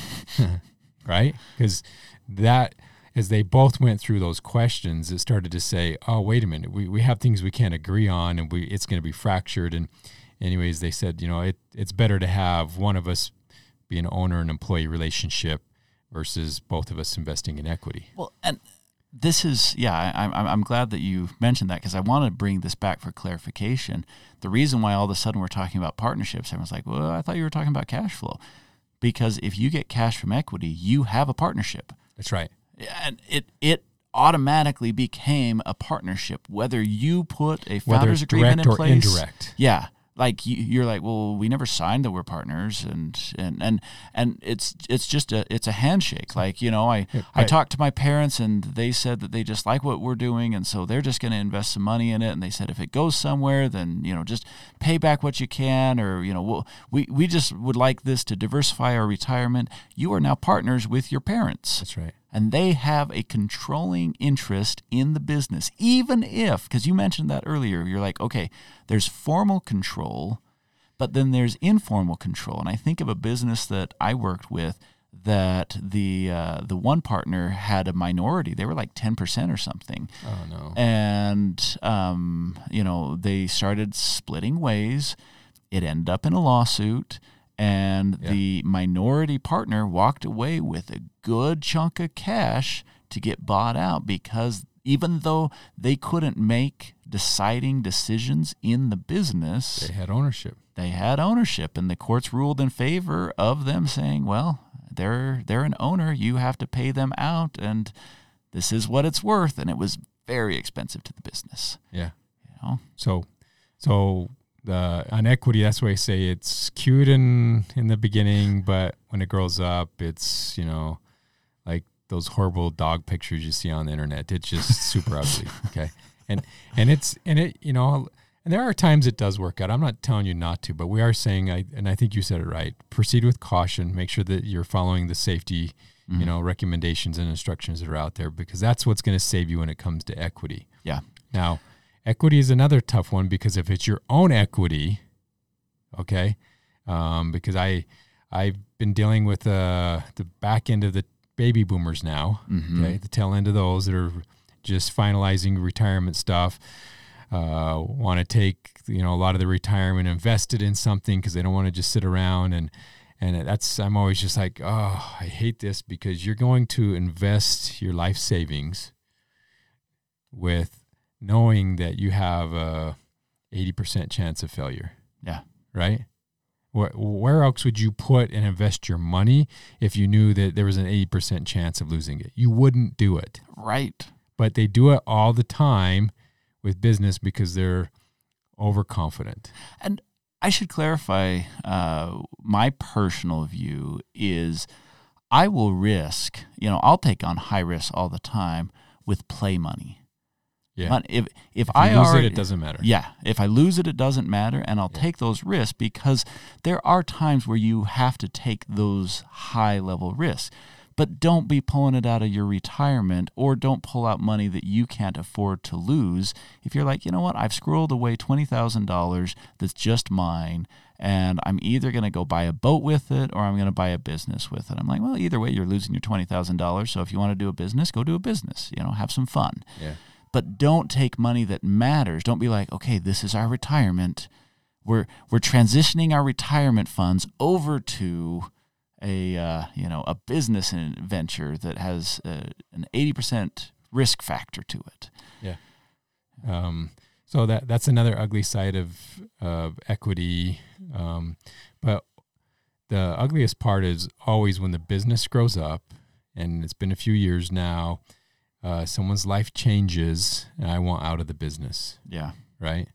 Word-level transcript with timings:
right? 1.07 1.35
Because 1.57 1.83
that 2.29 2.75
as 3.17 3.29
they 3.29 3.43
both 3.43 3.81
went 3.81 4.01
through 4.01 4.19
those 4.19 4.41
questions, 4.41 5.13
it 5.13 5.21
started 5.21 5.53
to 5.53 5.61
say, 5.61 5.97
"Oh, 6.09 6.21
wait 6.21 6.43
a 6.43 6.47
minute, 6.47 6.73
we, 6.73 6.89
we 6.89 7.03
have 7.03 7.21
things 7.21 7.43
we 7.43 7.51
can't 7.51 7.75
agree 7.75 8.09
on, 8.09 8.39
and 8.39 8.51
we 8.51 8.65
it's 8.65 8.87
going 8.87 8.99
to 8.99 9.05
be 9.05 9.13
fractured." 9.13 9.73
And 9.73 9.89
anyways, 10.41 10.81
they 10.81 10.91
said, 10.91 11.21
you 11.21 11.29
know, 11.29 11.41
it, 11.41 11.57
it's 11.75 11.93
better 11.93 12.19
to 12.19 12.27
have 12.27 12.77
one 12.77 12.97
of 12.97 13.09
us 13.09 13.31
be 13.89 13.99
an 13.99 14.09
owner 14.11 14.41
and 14.41 14.51
employee 14.51 14.87
relationship 14.87 15.63
versus 16.11 16.61
both 16.61 16.91
of 16.91 16.99
us 16.99 17.17
investing 17.17 17.59
in 17.59 17.67
equity. 17.67 18.07
Well, 18.17 18.33
and 18.43 18.61
this 19.13 19.45
is 19.45 19.75
yeah, 19.77 20.13
I, 20.15 20.25
I'm 20.25 20.33
I'm 20.35 20.63
glad 20.63 20.91
that 20.91 21.01
you 21.01 21.29
mentioned 21.41 21.71
that 21.71 21.81
because 21.81 21.95
I 21.95 22.01
want 22.01 22.25
to 22.25 22.31
bring 22.31 22.61
this 22.61 22.75
back 22.75 23.01
for 23.01 23.13
clarification. 23.13 24.05
The 24.41 24.49
reason 24.49 24.83
why 24.83 24.95
all 24.95 25.05
of 25.05 25.11
a 25.11 25.15
sudden 25.15 25.41
we're 25.41 25.49
talking 25.49 25.81
about 25.81 25.97
partnerships, 25.97 26.53
everyone's 26.53 26.73
like, 26.73 26.87
"Well, 26.87 27.11
I 27.11 27.23
thought 27.23 27.37
you 27.37 27.45
were 27.45 27.51
talking 27.51 27.69
about 27.69 27.87
cash 27.87 28.15
flow," 28.15 28.39
because 29.01 29.39
if 29.43 29.59
you 29.59 29.71
get 29.71 29.89
cash 29.89 30.19
from 30.19 30.33
equity, 30.33 30.67
you 30.67 31.05
have 31.05 31.29
a 31.29 31.35
partnership. 31.35 31.93
That's 32.17 32.33
right 32.33 32.51
and 32.79 33.21
it 33.29 33.47
it 33.61 33.85
automatically 34.13 34.93
became 34.93 35.61
a 35.67 35.75
partnership 35.75 36.43
whether 36.49 36.81
you 36.81 37.25
put 37.25 37.69
a 37.71 37.81
founders 37.81 38.23
agreement 38.23 38.61
in 38.65 38.73
place 38.73 39.05
or 39.05 39.09
indirect. 39.09 39.55
yeah 39.57 39.89
like 40.17 40.47
you, 40.47 40.81
are 40.81 40.85
like 40.85 41.03
well 41.03 41.37
we 41.37 41.49
never 41.49 41.67
signed 41.67 42.05
that 42.05 42.11
we're 42.11 42.23
partners 42.23 42.85
and 42.85 43.19
and 43.37 43.63
and 43.63 43.81
and 44.15 44.39
it's 44.43 44.75
it's 44.89 45.07
just 45.07 45.33
a 45.33 45.45
it's 45.51 45.67
a 45.67 45.73
handshake. 45.73 46.37
Like 46.37 46.63
you 46.63 46.71
know 46.71 46.89
i 46.89 47.07
right. 47.13 47.25
i 47.35 47.45
talked 47.45 47.73
to 47.73 47.79
my 47.79 47.91
parents 47.91 48.39
and 48.39 48.65
they 48.65 48.93
said 48.93 49.21
that 49.21 49.33
they 49.33 49.43
just 49.43 49.67
like 49.67 49.83
what 49.83 50.01
we're 50.01 50.15
doing 50.15 50.55
and 50.55 50.67
so 50.67 50.87
they're 50.87 51.01
just 51.01 51.21
going 51.21 51.33
to 51.33 51.39
invest 51.39 51.73
some 51.73 51.83
money 51.83 52.11
in 52.11 52.23
it. 52.23 52.31
And 52.31 52.43
they 52.43 52.51
said 52.51 52.71
if 52.71 52.81
it 52.81 52.93
goes 52.93 53.17
somewhere 53.17 53.69
then 53.69 54.03
you 54.05 54.15
know 54.15 54.25
just 54.25 54.47
pay 54.81 54.99
back 54.99 55.23
what 55.23 55.41
you 55.41 55.49
can 55.49 55.99
or 55.99 56.23
you 56.23 56.33
know 56.33 56.43
we'll, 56.43 56.67
we 56.91 57.07
we 57.11 57.27
just 57.27 57.53
would 57.53 57.77
like 57.77 58.03
this 58.03 58.25
to 58.25 58.37
diversify 58.37 58.97
our 58.97 59.07
retirement. 59.07 59.69
You 59.95 60.13
are 60.13 60.21
now 60.21 60.35
partners 60.35 60.87
with 60.87 61.11
your 61.11 61.21
parents. 61.21 61.81
That's 61.81 61.97
right 61.97 62.15
and 62.35 62.51
they 62.51 62.73
have 62.73 63.13
a 63.13 63.23
controlling 63.23 64.17
interest 64.19 64.83
in 64.91 65.15
the 65.15 65.21
business, 65.21 65.71
even 65.79 66.25
if, 66.25 66.65
because 66.65 66.85
you 66.85 66.93
mentioned 66.93 67.31
that 67.31 67.45
earlier, 67.47 67.85
you're 67.85 68.01
like, 68.01 68.21
okay, 68.21 68.51
there's 68.89 69.07
formal 69.07 69.61
control, 69.61 70.41
but 70.99 71.13
then 71.13 71.31
there's 71.31 71.55
informal 71.61 72.17
control. 72.17 72.59
And 72.59 72.69
I 72.69 72.75
think 72.75 73.01
of 73.01 73.09
a 73.09 73.15
business 73.15 73.65
that 73.67 73.95
I 74.01 74.15
worked 74.15 74.51
with 74.51 74.81
that 75.23 75.77
the 75.81 76.29
uh, 76.29 76.61
the 76.67 76.77
one 76.77 77.01
partner 77.01 77.51
had 77.51 77.87
a 77.87 77.93
minority. 77.93 78.53
They 78.53 78.67
were 78.67 78.75
like 78.75 78.91
ten 78.95 79.15
percent 79.15 79.53
or 79.53 79.57
something. 79.57 80.09
Oh 80.27 80.45
no! 80.51 80.73
And 80.77 81.77
um, 81.83 82.59
you 82.69 82.83
know 82.83 83.15
they 83.15 83.47
started 83.47 83.95
splitting 83.95 84.59
ways. 84.59 85.17
It 85.71 85.85
ended 85.85 86.11
up 86.11 86.27
in 86.27 86.33
a 86.33 86.43
lawsuit 86.43 87.21
and 87.59 88.19
yeah. 88.21 88.31
the 88.31 88.63
minority 88.65 89.39
partner 89.39 89.87
walked 89.87 90.25
away 90.25 90.61
with 90.61 90.91
a 90.91 91.01
good 91.23 91.63
chunk 91.63 92.01
of 92.01 92.15
cash 92.15 92.85
to 93.11 93.21
get 93.21 93.47
bought 93.47 93.77
out 93.77 94.07
because 94.07 94.67
even 94.85 95.21
though 95.21 95.51
they 95.79 95.97
couldn't 95.97 96.37
make 96.37 96.95
deciding 97.09 97.83
decisions 97.83 98.55
in 98.63 98.91
the 98.91 98.97
business, 98.97 99.87
they 99.87 99.95
had 99.95 100.11
ownership. 100.11 100.57
They 100.75 100.89
had 100.89 101.21
ownership, 101.21 101.79
and 101.79 101.91
the 101.91 101.97
courts 101.97 102.33
ruled 102.33 102.61
in 102.61 102.71
favor 102.71 103.33
of 103.39 103.65
them, 103.65 103.87
saying, 103.87 104.25
"Well, 104.25 104.61
they're 104.91 105.43
they're 105.47 105.65
an 105.65 105.77
owner. 105.81 106.13
You 106.13 106.37
have 106.37 106.59
to 106.59 106.67
pay 106.67 106.91
them 106.91 107.13
out, 107.17 107.57
and 107.59 107.93
this 108.53 108.73
is 108.73 108.89
what 108.89 109.07
it's 109.07 109.23
worth." 109.23 109.59
And 109.59 109.71
it 109.71 109.79
was 109.79 109.99
very 110.27 110.57
expensive 110.57 111.05
to 111.05 111.13
the 111.13 111.23
business. 111.23 111.79
Yeah. 111.91 112.11
You 112.45 112.57
know. 112.63 112.81
So, 112.97 113.25
so 113.79 114.31
the 114.65 115.05
on 115.11 115.27
equity, 115.27 115.63
that's 115.63 115.83
why 115.83 115.91
I 115.91 115.95
say 115.95 116.29
it's 116.29 116.71
cute 116.71 117.09
in 117.09 117.65
in 117.77 117.89
the 117.89 117.97
beginning, 117.97 118.63
but 118.63 118.97
when 119.09 119.23
it 119.23 119.29
grows 119.29 119.61
up, 119.61 119.91
it's 120.01 120.57
you 120.59 120.65
know 120.65 120.99
like 121.67 121.85
those 122.09 122.29
horrible 122.29 122.71
dog 122.71 123.07
pictures 123.07 123.45
you 123.45 123.53
see 123.53 123.71
on 123.71 123.87
the 123.87 123.93
internet. 123.93 124.33
It's 124.33 124.49
just 124.49 124.83
super 124.91 125.19
ugly. 125.19 125.49
Okay, 125.67 125.91
and 126.29 126.43
and 126.77 126.91
it's 126.91 127.17
and 127.27 127.39
it 127.39 127.59
you 127.61 127.73
know 127.73 128.09
and 128.45 128.53
there 128.53 128.63
are 128.63 128.75
times 128.75 129.07
it 129.07 129.17
does 129.17 129.39
work 129.39 129.61
out. 129.61 129.71
I'm 129.71 129.81
not 129.81 130.03
telling 130.03 130.27
you 130.27 130.35
not 130.35 130.61
to, 130.63 130.75
but 130.75 130.89
we 130.89 131.01
are 131.01 131.15
saying, 131.15 131.51
I, 131.51 131.65
and 131.75 131.89
I 131.89 131.95
think 131.95 132.15
you 132.15 132.21
said 132.21 132.43
it 132.43 132.47
right. 132.47 132.75
Proceed 132.91 133.25
with 133.25 133.41
caution. 133.41 133.95
Make 133.95 134.11
sure 134.11 134.25
that 134.25 134.45
you're 134.45 134.65
following 134.65 135.07
the 135.07 135.15
safety, 135.15 135.69
mm-hmm. 136.11 136.21
you 136.21 136.27
know, 136.27 136.41
recommendations 136.41 137.17
and 137.17 137.27
instructions 137.27 137.81
that 137.81 137.89
are 137.89 137.97
out 137.97 138.17
there 138.17 138.31
because 138.31 138.61
that's 138.61 138.85
what's 138.87 139.01
going 139.01 139.17
to 139.17 139.25
save 139.25 139.49
you 139.49 139.61
when 139.61 139.71
it 139.71 139.79
comes 139.79 140.05
to 140.05 140.19
equity. 140.19 140.67
Yeah. 140.83 141.01
Now, 141.33 141.61
Equity 142.07 142.39
is 142.39 142.51
another 142.51 142.81
tough 142.81 143.13
one 143.13 143.29
because 143.29 143.57
if 143.57 143.71
it's 143.71 143.87
your 143.87 144.01
own 144.11 144.31
equity, 144.31 145.01
okay, 145.99 146.37
um, 146.87 147.33
because 147.33 147.57
I 147.57 147.87
I've 148.31 148.57
been 148.79 148.93
dealing 148.93 149.25
with 149.25 149.47
uh, 149.47 150.01
the 150.17 150.25
back 150.25 150.69
end 150.69 150.85
of 150.85 150.93
the 150.93 151.05
baby 151.37 151.65
boomers 151.65 152.05
now, 152.05 152.43
mm-hmm. 152.51 152.85
okay, 152.85 152.97
the 152.99 153.09
tail 153.09 153.33
end 153.33 153.49
of 153.49 153.55
those 153.55 153.87
that 153.87 153.95
are 153.95 154.13
just 154.63 154.95
finalizing 154.95 155.63
retirement 155.63 156.17
stuff. 156.17 156.59
Uh, 157.33 157.83
want 157.89 158.21
to 158.21 158.25
take 158.25 158.81
you 158.87 159.03
know 159.03 159.15
a 159.15 159.17
lot 159.17 159.35
of 159.35 159.41
the 159.41 159.47
retirement 159.47 160.07
invested 160.07 160.61
in 160.61 160.75
something 160.75 161.21
because 161.21 161.33
they 161.33 161.43
don't 161.43 161.55
want 161.55 161.67
to 161.67 161.73
just 161.73 161.91
sit 161.91 162.05
around 162.05 162.53
and 162.53 162.71
and 163.21 163.49
that's 163.49 163.81
I'm 163.81 163.97
always 163.97 164.21
just 164.21 164.37
like 164.37 164.61
oh 164.63 165.17
I 165.21 165.25
hate 165.25 165.61
this 165.61 165.81
because 165.81 166.27
you're 166.27 166.35
going 166.35 166.67
to 166.69 166.95
invest 166.95 167.81
your 167.81 167.95
life 167.95 168.19
savings 168.19 168.93
with 170.31 170.84
knowing 171.25 171.77
that 171.77 171.99
you 171.99 172.11
have 172.11 172.53
a 172.53 172.97
80% 173.55 174.11
chance 174.11 174.43
of 174.43 174.51
failure. 174.51 174.93
Yeah. 175.23 175.41
Right? 175.73 176.05
Where, 176.73 176.93
where 176.95 177.45
else 177.45 177.65
would 177.65 177.79
you 177.79 177.93
put 177.93 178.31
and 178.33 178.45
invest 178.45 178.89
your 178.89 178.99
money 178.99 179.49
if 179.81 179.97
you 179.97 180.09
knew 180.09 180.35
that 180.35 180.57
there 180.57 180.65
was 180.65 180.77
an 180.77 180.87
80% 180.87 181.47
chance 181.47 181.81
of 181.81 181.91
losing 181.91 182.21
it? 182.21 182.33
You 182.35 182.51
wouldn't 182.51 182.97
do 182.97 183.17
it. 183.17 183.41
Right. 183.57 184.07
But 184.37 184.55
they 184.55 184.67
do 184.67 184.91
it 184.91 185.01
all 185.07 185.33
the 185.33 185.45
time 185.45 186.11
with 186.63 186.81
business 186.81 187.19
because 187.19 187.55
they're 187.55 187.91
overconfident. 188.59 189.53
And 189.81 190.01
I 190.43 190.51
should 190.51 190.69
clarify 190.69 191.41
uh, 191.65 192.23
my 192.43 192.71
personal 192.71 193.45
view 193.45 194.01
is 194.15 194.67
I 195.31 195.49
will 195.49 195.73
risk, 195.73 196.41
you 196.59 196.69
know, 196.69 196.81
I'll 196.83 196.99
take 196.99 197.25
on 197.25 197.37
high 197.37 197.61
risk 197.61 197.93
all 197.95 198.09
the 198.09 198.19
time 198.19 198.71
with 199.07 199.27
play 199.29 199.59
money. 199.59 200.04
Yeah. 200.75 201.01
If 201.09 201.27
if, 201.55 201.69
if 201.69 201.71
I 201.75 201.95
lose 201.95 202.09
already, 202.09 202.27
it, 202.27 202.33
it 202.33 202.37
doesn't 202.37 202.61
matter. 202.61 202.79
Yeah. 202.83 203.13
If 203.25 203.41
I 203.41 203.47
lose 203.47 203.79
it, 203.79 203.87
it 203.87 203.97
doesn't 203.97 204.29
matter, 204.29 204.65
and 204.67 204.81
I'll 204.81 204.91
yeah. 204.95 205.01
take 205.01 205.19
those 205.19 205.45
risks 205.45 205.73
because 205.73 206.25
there 206.65 206.85
are 206.87 207.03
times 207.03 207.47
where 207.47 207.57
you 207.57 207.85
have 207.85 208.19
to 208.19 208.29
take 208.29 208.65
those 208.69 209.23
high 209.31 209.79
level 209.79 210.13
risks. 210.13 210.51
But 210.97 211.19
don't 211.19 211.49
be 211.49 211.61
pulling 211.61 211.97
it 211.97 212.07
out 212.07 212.23
of 212.23 212.29
your 212.29 212.47
retirement 212.47 213.31
or 213.35 213.57
don't 213.57 213.83
pull 213.83 214.07
out 214.07 214.21
money 214.21 214.47
that 214.49 214.63
you 214.63 214.87
can't 214.87 215.19
afford 215.19 215.65
to 215.65 215.77
lose. 215.77 216.35
If 216.63 216.75
you're 216.75 216.85
like, 216.85 217.05
you 217.05 217.11
know 217.11 217.21
what, 217.21 217.35
I've 217.35 217.51
squirreled 217.51 217.91
away 217.91 218.17
$20,000 218.17 219.35
that's 219.59 219.73
just 219.73 220.09
mine, 220.09 220.69
and 220.97 221.41
I'm 221.45 221.59
either 221.63 221.91
going 221.91 222.05
to 222.05 222.11
go 222.11 222.25
buy 222.25 222.45
a 222.45 222.53
boat 222.53 222.85
with 222.85 223.11
it 223.11 223.31
or 223.33 223.43
I'm 223.43 223.57
going 223.57 223.67
to 223.67 223.73
buy 223.73 223.89
a 223.89 223.99
business 223.99 224.53
with 224.53 224.71
it. 224.71 224.77
I'm 224.79 224.87
like, 224.87 225.03
well, 225.03 225.19
either 225.19 225.41
way, 225.41 225.51
you're 225.51 225.67
losing 225.67 225.95
your 225.95 226.01
$20,000. 226.01 226.89
So 226.89 227.01
if 227.01 227.13
you 227.13 227.19
want 227.19 227.33
to 227.33 227.45
do 227.45 227.49
a 227.49 227.53
business, 227.53 227.91
go 227.91 228.05
do 228.05 228.15
a 228.15 228.21
business, 228.21 228.71
you 228.77 228.85
know, 228.85 228.93
have 228.93 229.11
some 229.11 229.27
fun. 229.27 229.65
Yeah 229.81 229.95
but 230.35 230.59
don't 230.59 230.91
take 230.91 231.17
money 231.17 231.45
that 231.45 231.63
matters. 231.63 232.25
Don't 232.25 232.41
be 232.41 232.49
like, 232.49 232.73
okay, 232.73 232.99
this 232.99 233.23
is 233.23 233.37
our 233.37 233.47
retirement. 233.47 234.27
We're 234.85 235.07
we're 235.31 235.39
transitioning 235.39 236.13
our 236.13 236.25
retirement 236.25 236.89
funds 236.89 237.25
over 237.39 237.79
to 237.79 238.47
a 239.01 239.37
uh, 239.37 239.63
you 239.77 239.89
know 239.89 240.03
a 240.09 240.17
business 240.17 240.75
venture 241.01 241.57
that 241.57 241.79
has 241.79 242.21
uh, 242.25 242.49
an 242.73 242.87
eighty 242.93 243.13
percent 243.13 243.71
risk 243.93 244.23
factor 244.23 244.65
to 244.65 244.83
it. 244.89 245.11
Yeah. 245.41 245.57
Um, 246.45 246.91
so 247.25 247.47
that 247.47 247.69
that's 247.69 247.87
another 247.87 248.19
ugly 248.19 248.43
side 248.43 248.75
of 248.75 248.99
of 249.41 249.79
equity. 249.87 250.59
Um, 250.93 251.37
but 251.81 252.05
the 252.89 253.15
ugliest 253.17 253.61
part 253.61 253.85
is 253.85 254.09
always 254.27 254.59
when 254.59 254.73
the 254.73 254.81
business 254.81 255.29
grows 255.29 255.57
up, 255.57 255.95
and 256.35 256.65
it's 256.65 256.73
been 256.73 256.91
a 256.91 256.97
few 256.97 257.13
years 257.13 257.53
now 257.53 258.01
uh, 258.65 258.87
someone's 258.87 259.27
life 259.27 259.53
changes 259.53 260.47
and 260.59 260.71
I 260.71 260.79
want 260.79 261.05
out 261.05 261.21
of 261.21 261.27
the 261.27 261.35
business. 261.35 261.99
Yeah. 262.09 262.33
Right. 262.59 262.89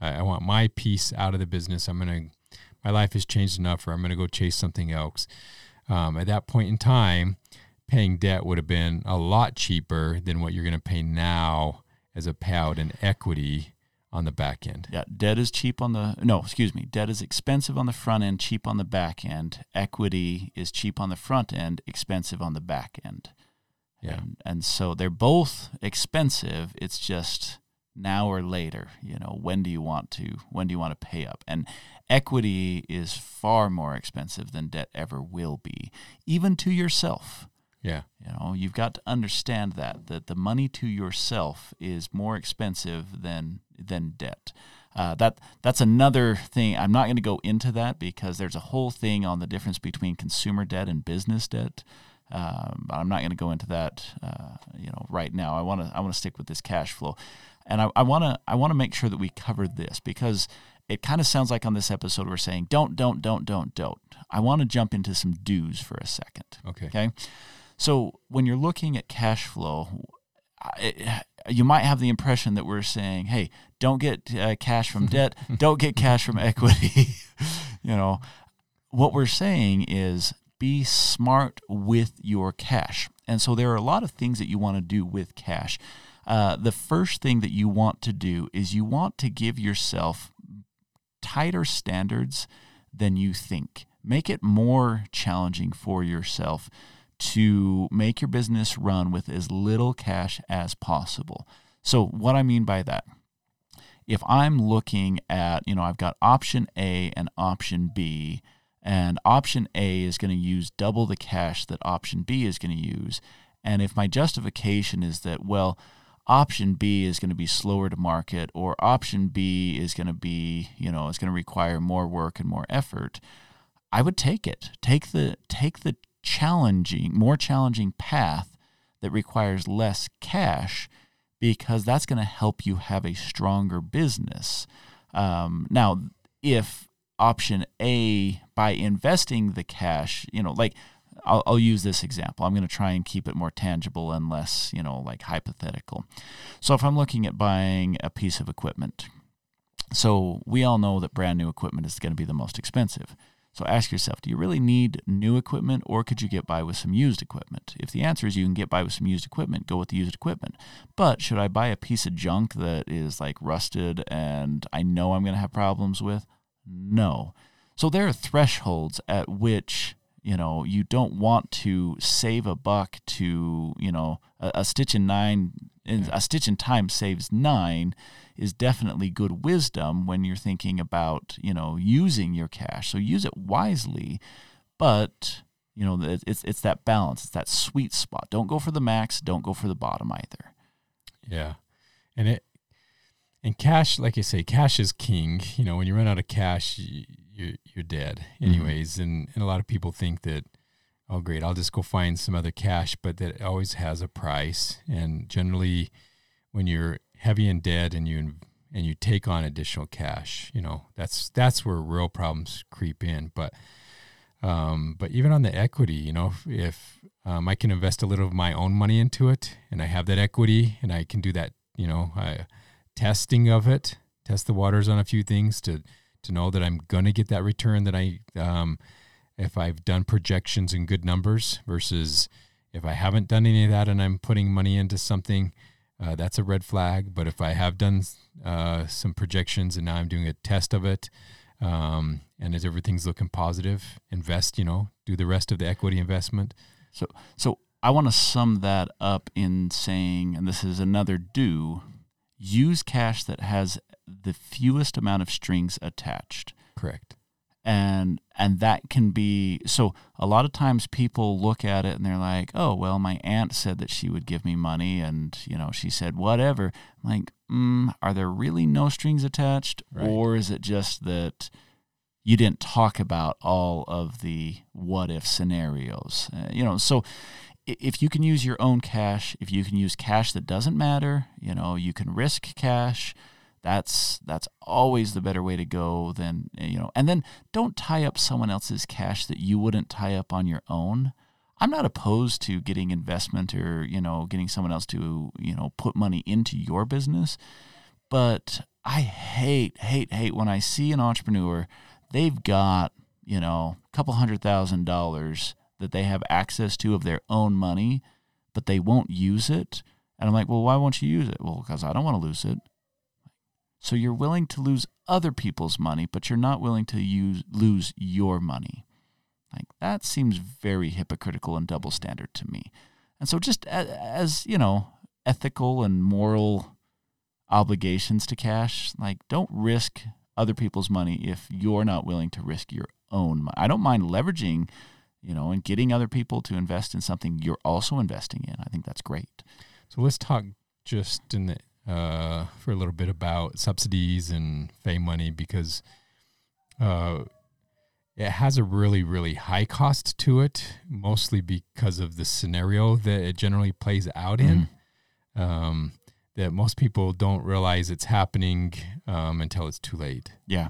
I, 0.00 0.14
I 0.14 0.22
want 0.22 0.42
my 0.42 0.68
piece 0.68 1.12
out 1.12 1.34
of 1.34 1.40
the 1.40 1.46
business. 1.46 1.86
I'm 1.86 1.98
going 1.98 2.30
to, 2.30 2.58
my 2.82 2.90
life 2.90 3.12
has 3.12 3.26
changed 3.26 3.58
enough 3.58 3.86
or 3.86 3.92
I'm 3.92 4.00
going 4.00 4.10
to 4.10 4.16
go 4.16 4.26
chase 4.26 4.56
something 4.56 4.90
else. 4.90 5.26
Um, 5.88 6.16
at 6.16 6.26
that 6.28 6.46
point 6.46 6.68
in 6.70 6.78
time, 6.78 7.36
paying 7.86 8.16
debt 8.16 8.46
would 8.46 8.56
have 8.56 8.66
been 8.66 9.02
a 9.04 9.18
lot 9.18 9.54
cheaper 9.54 10.18
than 10.18 10.40
what 10.40 10.54
you're 10.54 10.64
going 10.64 10.74
to 10.74 10.80
pay 10.80 11.02
now 11.02 11.84
as 12.14 12.26
a 12.26 12.32
payout 12.32 12.78
in 12.78 12.92
equity 13.02 13.74
on 14.10 14.24
the 14.24 14.32
back 14.32 14.66
end. 14.66 14.88
Yeah, 14.90 15.04
debt 15.14 15.38
is 15.38 15.50
cheap 15.50 15.80
on 15.80 15.92
the 15.92 16.14
no, 16.22 16.40
excuse 16.40 16.74
me. 16.74 16.86
Debt 16.90 17.08
is 17.08 17.22
expensive 17.22 17.78
on 17.78 17.86
the 17.86 17.92
front 17.92 18.22
end, 18.22 18.40
cheap 18.40 18.66
on 18.66 18.76
the 18.76 18.84
back 18.84 19.24
end. 19.24 19.64
Equity 19.74 20.52
is 20.54 20.70
cheap 20.70 21.00
on 21.00 21.08
the 21.08 21.16
front 21.16 21.52
end, 21.52 21.80
expensive 21.86 22.42
on 22.42 22.52
the 22.52 22.60
back 22.60 23.00
end. 23.04 23.30
Yeah. 24.02 24.14
And, 24.14 24.36
and 24.44 24.64
so 24.64 24.94
they're 24.94 25.10
both 25.10 25.70
expensive. 25.80 26.72
It's 26.74 26.98
just 26.98 27.58
now 27.94 28.26
or 28.28 28.42
later, 28.42 28.88
you 29.02 29.18
know, 29.18 29.38
when 29.40 29.62
do 29.62 29.70
you 29.70 29.80
want 29.80 30.10
to 30.12 30.38
when 30.50 30.66
do 30.66 30.72
you 30.72 30.78
want 30.78 30.98
to 30.98 31.06
pay 31.06 31.26
up? 31.26 31.44
And 31.46 31.66
equity 32.10 32.84
is 32.88 33.16
far 33.16 33.70
more 33.70 33.94
expensive 33.94 34.52
than 34.52 34.68
debt 34.68 34.88
ever 34.94 35.22
will 35.22 35.58
be, 35.62 35.90
even 36.26 36.56
to 36.56 36.70
yourself. 36.70 37.46
Yeah. 37.82 38.02
You 38.24 38.32
know, 38.32 38.54
you've 38.54 38.72
got 38.72 38.94
to 38.94 39.02
understand 39.06 39.72
that 39.72 40.06
that 40.06 40.26
the 40.26 40.34
money 40.34 40.68
to 40.68 40.86
yourself 40.86 41.74
is 41.80 42.08
more 42.12 42.36
expensive 42.36 43.22
than 43.22 43.60
than 43.76 44.14
debt. 44.16 44.52
Uh, 44.94 45.14
that 45.16 45.38
that's 45.62 45.80
another 45.80 46.36
thing. 46.36 46.76
I'm 46.76 46.92
not 46.92 47.04
going 47.04 47.16
to 47.16 47.22
go 47.22 47.40
into 47.42 47.72
that 47.72 47.98
because 47.98 48.38
there's 48.38 48.56
a 48.56 48.60
whole 48.60 48.90
thing 48.90 49.24
on 49.24 49.38
the 49.38 49.46
difference 49.46 49.78
between 49.78 50.16
consumer 50.16 50.64
debt 50.64 50.88
and 50.88 51.04
business 51.04 51.48
debt. 51.48 51.82
Um, 52.32 52.86
but 52.88 52.96
I'm 52.96 53.08
not 53.10 53.20
going 53.20 53.30
to 53.30 53.36
go 53.36 53.50
into 53.50 53.66
that, 53.66 54.06
uh, 54.22 54.56
you 54.78 54.86
know, 54.86 55.06
right 55.10 55.32
now. 55.34 55.54
I 55.54 55.60
want 55.60 55.82
to 55.82 55.92
I 55.94 56.00
want 56.00 56.14
to 56.14 56.18
stick 56.18 56.38
with 56.38 56.46
this 56.46 56.62
cash 56.62 56.92
flow, 56.92 57.14
and 57.66 57.80
I 57.94 58.02
want 58.02 58.24
to 58.24 58.38
I 58.48 58.54
want 58.54 58.70
to 58.70 58.74
make 58.74 58.94
sure 58.94 59.10
that 59.10 59.18
we 59.18 59.28
cover 59.28 59.68
this 59.68 60.00
because 60.00 60.48
it 60.88 61.02
kind 61.02 61.20
of 61.20 61.26
sounds 61.26 61.50
like 61.50 61.66
on 61.66 61.74
this 61.74 61.90
episode 61.90 62.28
we're 62.28 62.36
saying 62.38 62.68
don't 62.70 62.96
don't 62.96 63.20
don't 63.20 63.44
don't 63.44 63.74
don't. 63.74 63.98
I 64.30 64.40
want 64.40 64.60
to 64.62 64.66
jump 64.66 64.94
into 64.94 65.14
some 65.14 65.32
do's 65.32 65.80
for 65.80 65.98
a 66.00 66.06
second. 66.06 66.58
Okay. 66.66 66.86
Okay. 66.86 67.10
So 67.76 68.20
when 68.28 68.46
you're 68.46 68.56
looking 68.56 68.96
at 68.96 69.08
cash 69.08 69.46
flow, 69.46 70.06
it, 70.78 71.24
you 71.48 71.64
might 71.64 71.80
have 71.80 72.00
the 72.00 72.08
impression 72.08 72.54
that 72.54 72.64
we're 72.64 72.82
saying, 72.82 73.26
"Hey, 73.26 73.50
don't 73.78 74.00
get 74.00 74.34
uh, 74.34 74.56
cash 74.58 74.90
from 74.90 75.06
debt, 75.18 75.34
don't 75.58 75.78
get 75.78 75.96
cash 75.96 76.24
from 76.24 76.38
equity." 76.38 77.08
you 77.82 77.96
know, 77.96 78.20
what 78.90 79.12
we're 79.12 79.26
saying 79.26 79.82
is 79.82 80.32
be 80.62 80.84
smart 80.84 81.60
with 81.68 82.12
your 82.22 82.52
cash. 82.52 83.10
And 83.26 83.42
so 83.42 83.56
there 83.56 83.72
are 83.72 83.76
a 83.76 83.80
lot 83.80 84.04
of 84.04 84.12
things 84.12 84.38
that 84.38 84.48
you 84.48 84.58
want 84.58 84.76
to 84.76 84.80
do 84.80 85.04
with 85.04 85.34
cash. 85.34 85.76
Uh, 86.24 86.54
the 86.54 86.70
first 86.70 87.20
thing 87.20 87.40
that 87.40 87.50
you 87.50 87.68
want 87.68 88.00
to 88.02 88.12
do 88.12 88.48
is 88.52 88.72
you 88.72 88.84
want 88.84 89.18
to 89.18 89.28
give 89.28 89.58
yourself 89.58 90.30
tighter 91.20 91.64
standards 91.64 92.46
than 92.94 93.16
you 93.16 93.34
think. 93.34 93.86
Make 94.04 94.30
it 94.30 94.40
more 94.40 95.06
challenging 95.10 95.72
for 95.72 96.04
yourself 96.04 96.70
to 97.18 97.88
make 97.90 98.20
your 98.20 98.28
business 98.28 98.78
run 98.78 99.10
with 99.10 99.28
as 99.28 99.50
little 99.50 99.92
cash 99.92 100.40
as 100.48 100.76
possible. 100.76 101.44
So, 101.82 102.06
what 102.06 102.36
I 102.36 102.44
mean 102.44 102.64
by 102.64 102.84
that, 102.84 103.04
if 104.06 104.22
I'm 104.28 104.62
looking 104.62 105.18
at, 105.28 105.66
you 105.66 105.74
know, 105.74 105.82
I've 105.82 105.96
got 105.96 106.16
option 106.22 106.68
A 106.78 107.10
and 107.16 107.28
option 107.36 107.90
B, 107.92 108.42
and 108.82 109.18
option 109.24 109.68
A 109.74 110.02
is 110.02 110.18
going 110.18 110.30
to 110.30 110.36
use 110.36 110.70
double 110.70 111.06
the 111.06 111.16
cash 111.16 111.64
that 111.66 111.78
option 111.82 112.22
B 112.22 112.44
is 112.44 112.58
going 112.58 112.76
to 112.76 112.82
use. 112.82 113.20
And 113.64 113.80
if 113.80 113.96
my 113.96 114.06
justification 114.06 115.02
is 115.02 115.20
that, 115.20 115.44
well, 115.44 115.78
option 116.26 116.74
B 116.74 117.04
is 117.04 117.20
going 117.20 117.30
to 117.30 117.36
be 117.36 117.46
slower 117.46 117.88
to 117.88 117.96
market, 117.96 118.50
or 118.54 118.74
option 118.80 119.28
B 119.28 119.78
is 119.78 119.94
going 119.94 120.08
to 120.08 120.12
be, 120.12 120.70
you 120.76 120.90
know, 120.90 121.08
it's 121.08 121.18
going 121.18 121.30
to 121.30 121.34
require 121.34 121.80
more 121.80 122.06
work 122.06 122.40
and 122.40 122.48
more 122.48 122.66
effort, 122.68 123.20
I 123.92 124.02
would 124.02 124.16
take 124.16 124.46
it. 124.46 124.70
Take 124.80 125.12
the 125.12 125.36
take 125.48 125.80
the 125.80 125.96
challenging, 126.22 127.12
more 127.14 127.36
challenging 127.36 127.92
path 127.98 128.56
that 129.00 129.10
requires 129.10 129.68
less 129.68 130.08
cash 130.20 130.88
because 131.40 131.84
that's 131.84 132.06
going 132.06 132.18
to 132.18 132.24
help 132.24 132.64
you 132.64 132.76
have 132.76 133.04
a 133.04 133.14
stronger 133.14 133.80
business. 133.80 134.66
Um, 135.12 135.66
now, 135.70 136.00
if 136.42 136.88
option 137.18 137.66
A, 137.80 138.40
by 138.62 138.70
investing 138.70 139.54
the 139.54 139.64
cash, 139.64 140.24
you 140.32 140.40
know, 140.40 140.52
like 140.52 140.72
I'll, 141.24 141.42
I'll 141.48 141.58
use 141.58 141.82
this 141.82 142.04
example. 142.04 142.46
I'm 142.46 142.54
going 142.54 142.68
to 142.68 142.72
try 142.72 142.92
and 142.92 143.04
keep 143.04 143.26
it 143.26 143.34
more 143.34 143.50
tangible 143.50 144.12
and 144.12 144.30
less, 144.30 144.70
you 144.72 144.84
know, 144.84 145.00
like 145.00 145.22
hypothetical. 145.22 146.04
So 146.60 146.72
if 146.74 146.84
I'm 146.84 146.96
looking 146.96 147.26
at 147.26 147.36
buying 147.36 147.96
a 148.04 148.08
piece 148.08 148.38
of 148.38 148.48
equipment, 148.48 149.08
so 149.92 150.42
we 150.46 150.62
all 150.62 150.78
know 150.78 151.00
that 151.00 151.12
brand 151.12 151.38
new 151.38 151.48
equipment 151.48 151.88
is 151.88 151.98
going 151.98 152.12
to 152.12 152.16
be 152.16 152.24
the 152.24 152.32
most 152.32 152.56
expensive. 152.56 153.16
So 153.52 153.64
ask 153.64 153.90
yourself, 153.90 154.20
do 154.20 154.30
you 154.30 154.36
really 154.36 154.60
need 154.60 155.02
new 155.08 155.36
equipment 155.36 155.82
or 155.84 156.04
could 156.04 156.22
you 156.22 156.28
get 156.28 156.46
by 156.46 156.62
with 156.62 156.76
some 156.76 156.94
used 156.94 157.20
equipment? 157.20 157.74
If 157.80 157.90
the 157.90 158.02
answer 158.02 158.28
is 158.28 158.36
you 158.36 158.44
can 158.44 158.54
get 158.54 158.70
by 158.70 158.84
with 158.84 158.92
some 158.92 159.08
used 159.08 159.26
equipment, 159.26 159.66
go 159.66 159.78
with 159.78 159.88
the 159.88 159.96
used 159.96 160.14
equipment. 160.14 160.54
But 160.94 161.20
should 161.20 161.38
I 161.38 161.48
buy 161.48 161.66
a 161.66 161.76
piece 161.76 162.06
of 162.06 162.14
junk 162.14 162.54
that 162.54 162.84
is 162.86 163.20
like 163.20 163.38
rusted 163.40 164.04
and 164.06 164.64
I 164.72 164.84
know 164.84 165.14
I'm 165.14 165.24
going 165.24 165.34
to 165.34 165.40
have 165.40 165.52
problems 165.52 166.00
with? 166.00 166.26
No. 166.64 167.34
So 167.76 167.88
there 167.90 168.06
are 168.06 168.12
thresholds 168.12 169.00
at 169.08 169.28
which 169.28 169.96
you 170.22 170.36
know 170.36 170.64
you 170.64 170.84
don't 170.84 171.14
want 171.14 171.50
to 171.50 171.96
save 171.98 172.46
a 172.46 172.54
buck 172.54 172.98
to 173.06 173.74
you 173.78 173.92
know 173.92 174.20
a, 174.40 174.52
a 174.56 174.64
stitch 174.64 174.94
in 174.94 175.06
nine 175.06 175.52
a 175.86 176.20
stitch 176.20 176.46
in 176.46 176.56
time 176.56 176.88
saves 176.88 177.32
nine 177.32 177.94
is 178.36 178.52
definitely 178.52 179.10
good 179.10 179.44
wisdom 179.44 180.06
when 180.06 180.24
you're 180.24 180.36
thinking 180.36 180.78
about 180.78 181.36
you 181.40 181.52
know 181.52 181.76
using 181.76 182.34
your 182.34 182.48
cash. 182.48 182.90
So 182.90 182.98
use 182.98 183.24
it 183.24 183.36
wisely 183.36 184.20
but 184.78 185.42
you 185.74 185.84
know 185.84 185.98
it's 186.00 186.44
it's 186.44 186.60
that 186.60 186.84
balance 186.84 187.22
it's 187.22 187.32
that 187.32 187.48
sweet 187.48 187.92
spot. 187.92 188.28
Don't 188.30 188.46
go 188.46 188.58
for 188.58 188.70
the 188.70 188.80
max 188.80 189.20
don't 189.20 189.44
go 189.44 189.54
for 189.54 189.68
the 189.68 189.74
bottom 189.74 190.12
either. 190.12 190.54
Yeah. 191.28 191.54
And 192.16 192.28
it 192.28 192.44
and 193.44 193.58
cash 193.58 193.98
like 193.98 194.16
i 194.16 194.20
say 194.20 194.44
cash 194.44 194.78
is 194.78 194.92
king. 194.92 195.40
You 195.56 195.64
know 195.64 195.76
when 195.76 195.86
you 195.86 195.96
run 195.96 196.06
out 196.06 196.18
of 196.18 196.28
cash 196.28 196.78
you're 197.34 197.54
you're 197.64 197.82
dead 197.82 198.24
mm-hmm. 198.40 198.52
anyways. 198.52 198.94
Mm-hmm. 198.94 199.02
And 199.02 199.28
and 199.34 199.42
a 199.42 199.46
lot 199.46 199.60
of 199.60 199.66
people 199.66 199.92
think 199.92 200.22
that 200.22 200.44
oh 201.08 201.20
great, 201.20 201.42
I'll 201.42 201.54
just 201.54 201.72
go 201.72 201.82
find 201.82 202.18
some 202.18 202.34
other 202.34 202.50
cash, 202.50 202.96
but 203.00 203.18
that 203.18 203.40
always 203.42 203.74
has 203.74 204.00
a 204.00 204.08
price. 204.08 204.78
And 204.90 205.28
generally, 205.28 205.90
when 206.52 206.66
you're 206.66 206.98
heavy 207.16 207.48
in 207.48 207.60
debt 207.60 207.94
and 207.94 208.08
you 208.08 208.34
and 208.74 208.86
you 208.86 208.94
take 208.94 209.28
on 209.28 209.44
additional 209.44 209.86
cash, 209.86 210.50
you 210.54 210.62
know 210.62 210.86
that's 210.96 211.28
that's 211.30 211.64
where 211.64 211.76
real 211.76 212.08
problems 212.08 212.64
creep 212.70 213.04
in. 213.04 213.32
But 213.34 213.52
um, 214.42 214.96
but 214.98 215.12
even 215.12 215.30
on 215.30 215.42
the 215.42 215.54
equity, 215.54 215.94
you 215.94 216.12
know, 216.12 216.32
if, 216.46 216.46
if 216.46 216.98
um, 217.24 217.46
I 217.48 217.54
can 217.54 217.70
invest 217.70 218.02
a 218.02 218.06
little 218.06 218.26
of 218.26 218.32
my 218.32 218.52
own 218.52 218.72
money 218.72 218.98
into 218.98 219.28
it, 219.28 219.56
and 219.70 219.80
I 219.80 219.86
have 219.86 220.06
that 220.06 220.18
equity, 220.18 220.78
and 220.82 220.92
I 220.92 221.04
can 221.04 221.20
do 221.20 221.32
that, 221.32 221.52
you 221.76 221.86
know, 221.86 222.10
uh, 222.16 222.38
testing 222.96 223.48
of 223.48 223.68
it, 223.68 223.98
test 224.24 224.48
the 224.48 224.52
waters 224.52 224.88
on 224.88 224.98
a 224.98 225.04
few 225.04 225.22
things 225.22 225.60
to 225.62 225.82
to 226.22 226.32
know 226.32 226.50
that 226.50 226.62
I'm 226.62 226.80
going 226.88 227.04
to 227.04 227.12
get 227.12 227.28
that 227.28 227.42
return 227.42 227.84
that 227.84 227.94
I, 227.94 228.20
um, 228.36 228.78
if 229.36 229.58
I've 229.58 229.84
done 229.84 230.04
projections 230.04 230.72
and 230.72 230.86
good 230.86 231.04
numbers 231.04 231.60
versus 231.66 232.28
if 232.72 232.84
I 232.84 232.92
haven't 232.92 233.28
done 233.28 233.46
any 233.46 233.64
of 233.64 233.70
that 233.70 233.88
and 233.88 234.00
I'm 234.00 234.18
putting 234.18 234.50
money 234.50 234.76
into 234.76 234.98
something, 234.98 235.52
uh, 236.02 236.14
that's 236.14 236.38
a 236.38 236.44
red 236.44 236.64
flag. 236.64 237.14
But 237.14 237.26
if 237.26 237.40
I 237.40 237.50
have 237.50 237.78
done 237.78 238.02
uh, 238.44 238.86
some 238.86 239.14
projections 239.14 239.76
and 239.76 239.86
now 239.86 239.96
I'm 239.96 240.08
doing 240.08 240.26
a 240.26 240.32
test 240.32 240.74
of 240.74 240.84
it, 240.84 241.10
um, 241.62 242.22
and 242.40 242.54
as 242.54 242.64
everything's 242.64 243.06
looking 243.06 243.28
positive, 243.28 244.00
invest. 244.10 244.58
You 244.58 244.64
know, 244.64 244.88
do 245.06 245.16
the 245.16 245.26
rest 245.26 245.52
of 245.52 245.58
the 245.58 245.66
equity 245.66 245.98
investment. 245.98 246.54
So, 246.90 247.06
so 247.36 247.58
I 247.82 247.90
want 247.90 248.08
to 248.08 248.12
sum 248.12 248.60
that 248.62 248.88
up 249.00 249.30
in 249.34 249.70
saying, 249.70 250.34
and 250.36 250.46
this 250.46 250.64
is 250.64 250.80
another 250.80 251.18
do: 251.18 251.82
use 252.36 252.82
cash 252.82 253.22
that 253.24 253.40
has 253.40 253.78
the 254.06 254.32
fewest 254.32 254.96
amount 254.96 255.22
of 255.22 255.30
strings 255.30 255.78
attached. 255.82 256.54
Correct. 256.76 257.16
And 257.64 258.20
and 258.36 258.58
that 258.58 258.90
can 258.90 259.10
be 259.10 259.60
so 259.66 259.94
a 260.18 260.26
lot 260.26 260.44
of 260.44 260.52
times 260.52 260.88
people 260.88 261.38
look 261.40 261.64
at 261.64 261.84
it 261.84 261.94
and 261.94 262.04
they're 262.04 262.18
like, 262.18 262.50
"Oh, 262.54 262.74
well, 262.74 262.98
my 262.98 263.20
aunt 263.22 263.54
said 263.54 263.78
that 263.78 263.90
she 263.90 264.08
would 264.08 264.26
give 264.26 264.44
me 264.44 264.56
money 264.56 265.00
and, 265.00 265.38
you 265.46 265.56
know, 265.56 265.70
she 265.72 265.88
said 265.88 266.16
whatever." 266.16 266.72
I'm 267.04 267.10
like, 267.10 267.32
mm, 267.50 267.94
are 268.02 268.12
there 268.12 268.30
really 268.30 268.66
no 268.66 268.88
strings 268.88 269.22
attached 269.22 269.82
right. 269.92 270.08
or 270.08 270.34
is 270.34 270.50
it 270.50 270.60
just 270.60 271.04
that 271.04 271.50
you 272.24 272.36
didn't 272.36 272.58
talk 272.58 272.98
about 272.98 273.36
all 273.42 273.84
of 273.86 274.22
the 274.22 274.56
what 274.72 275.08
if 275.08 275.24
scenarios? 275.24 276.30
Uh, 276.32 276.48
you 276.50 276.64
know, 276.64 276.78
so 276.78 277.04
if 277.66 278.02
you 278.02 278.08
can 278.08 278.24
use 278.24 278.44
your 278.44 278.56
own 278.60 278.80
cash, 278.80 279.36
if 279.40 279.52
you 279.52 279.64
can 279.64 279.76
use 279.76 279.94
cash 279.94 280.32
that 280.32 280.46
doesn't 280.46 280.76
matter, 280.76 281.26
you 281.40 281.54
know, 281.54 281.76
you 281.76 281.92
can 281.92 282.12
risk 282.12 282.54
cash 282.56 283.14
that's 283.62 284.18
that's 284.24 284.48
always 284.60 285.14
the 285.14 285.20
better 285.20 285.42
way 285.42 285.56
to 285.56 285.64
go 285.64 286.12
than 286.12 286.50
eh, 286.58 286.66
you 286.66 286.78
know 286.78 286.90
and 286.94 287.08
then 287.08 287.22
don't 287.52 287.76
tie 287.76 288.04
up 288.04 288.18
someone 288.18 288.50
else's 288.50 288.86
cash 288.86 289.26
that 289.26 289.38
you 289.38 289.58
wouldn't 289.58 289.88
tie 289.88 290.14
up 290.14 290.32
on 290.32 290.46
your 290.46 290.62
own. 290.68 291.12
I'm 291.58 291.70
not 291.70 291.84
opposed 291.84 292.42
to 292.42 292.60
getting 292.60 292.90
investment 292.90 293.54
or 293.54 293.84
you 293.84 294.00
know 294.00 294.26
getting 294.28 294.48
someone 294.48 294.72
else 294.72 294.86
to 294.86 295.30
you 295.38 295.54
know 295.54 295.72
put 295.76 295.94
money 295.94 296.22
into 296.26 296.56
your 296.56 296.84
business 296.84 297.38
but 298.10 298.62
i 298.84 299.00
hate 299.00 299.78
hate 299.78 300.12
hate 300.12 300.34
when 300.34 300.48
i 300.48 300.58
see 300.58 300.90
an 300.90 301.00
entrepreneur 301.00 301.68
they've 302.12 302.42
got 302.42 302.92
you 303.24 303.38
know 303.38 303.76
a 303.86 303.96
couple 303.96 304.14
hundred 304.14 304.42
thousand 304.42 304.84
dollars 304.84 305.54
that 305.78 305.92
they 305.92 306.02
have 306.02 306.22
access 306.28 306.76
to 306.76 306.94
of 306.94 307.04
their 307.04 307.20
own 307.28 307.52
money 307.52 308.02
but 308.54 308.66
they 308.66 308.78
won't 308.78 309.10
use 309.10 309.48
it. 309.48 309.82
And 310.18 310.28
i'm 310.28 310.34
like 310.34 310.48
well 310.48 310.62
why 310.62 310.76
won't 310.76 311.00
you 311.00 311.08
use 311.08 311.28
it? 311.28 311.38
Well 311.40 311.62
because 311.64 311.84
i 311.84 311.92
don't 311.92 312.04
want 312.04 312.20
to 312.20 312.26
lose 312.26 312.44
it 312.44 312.58
so 313.82 313.96
you're 313.96 314.14
willing 314.14 314.46
to 314.46 314.60
lose 314.60 314.86
other 315.08 315.32
people's 315.32 315.78
money, 315.78 316.06
but 316.10 316.30
you're 316.30 316.36
not 316.36 316.60
willing 316.60 316.86
to 316.86 317.00
use 317.00 317.42
lose 317.50 317.92
your 317.96 318.38
money. 318.38 318.86
Like 319.52 319.66
that 319.80 320.04
seems 320.04 320.38
very 320.38 320.88
hypocritical 320.88 321.56
and 321.56 321.66
double 321.66 321.90
standard 321.90 322.32
to 322.34 322.48
me. 322.48 322.62
And 323.18 323.28
so 323.28 323.38
just 323.40 323.66
as, 323.66 323.88
as 323.88 324.46
you 324.46 324.56
know, 324.56 324.86
ethical 325.26 325.82
and 325.82 326.02
moral 326.02 326.76
obligations 327.50 328.24
to 328.26 328.36
cash, 328.36 328.92
like 328.98 329.18
don't 329.28 329.50
risk 329.52 330.02
other 330.36 330.54
people's 330.54 330.88
money 330.88 331.20
if 331.22 331.48
you're 331.50 331.84
not 331.84 332.06
willing 332.06 332.30
to 332.30 332.42
risk 332.42 332.72
your 332.72 332.86
own 333.10 333.42
money. 333.42 333.56
I 333.56 333.66
don't 333.66 333.80
mind 333.80 334.04
leveraging, 334.04 334.70
you 335.20 335.34
know, 335.34 335.50
and 335.50 335.62
getting 335.62 335.92
other 335.92 336.08
people 336.08 336.40
to 336.42 336.56
invest 336.56 336.94
in 336.94 337.00
something 337.00 337.40
you're 337.42 337.58
also 337.64 337.98
investing 337.98 338.44
in. 338.46 338.54
I 338.60 338.70
think 338.70 338.86
that's 338.86 339.02
great. 339.02 339.42
So 339.88 340.00
let's 340.00 340.18
talk 340.18 340.44
just 340.84 341.34
in 341.34 341.46
the, 341.46 341.56
uh, 341.86 342.46
for 342.60 342.72
a 342.72 342.76
little 342.76 342.92
bit 342.92 343.08
about 343.08 343.58
subsidies 343.58 344.30
and 344.30 344.72
FAY 344.82 344.98
money 344.98 345.30
because 345.30 345.82
uh, 346.80 347.24
it 348.16 348.30
has 348.30 348.58
a 348.58 348.64
really, 348.64 349.02
really 349.02 349.34
high 349.34 349.64
cost 349.64 350.18
to 350.18 350.40
it, 350.40 350.74
mostly 350.88 351.40
because 351.40 351.98
of 351.98 352.16
the 352.16 352.24
scenario 352.24 352.96
that 352.96 353.20
it 353.20 353.36
generally 353.36 353.72
plays 353.72 354.08
out 354.14 354.40
in. 354.40 354.68
Mm-hmm. 355.36 355.42
Um, 355.42 355.92
that 356.36 356.50
most 356.50 356.76
people 356.76 357.12
don't 357.12 357.44
realize 357.44 357.90
it's 357.90 358.06
happening 358.06 358.72
um, 359.06 359.40
until 359.40 359.66
it's 359.66 359.78
too 359.78 359.96
late. 359.96 360.32
Yeah. 360.46 360.68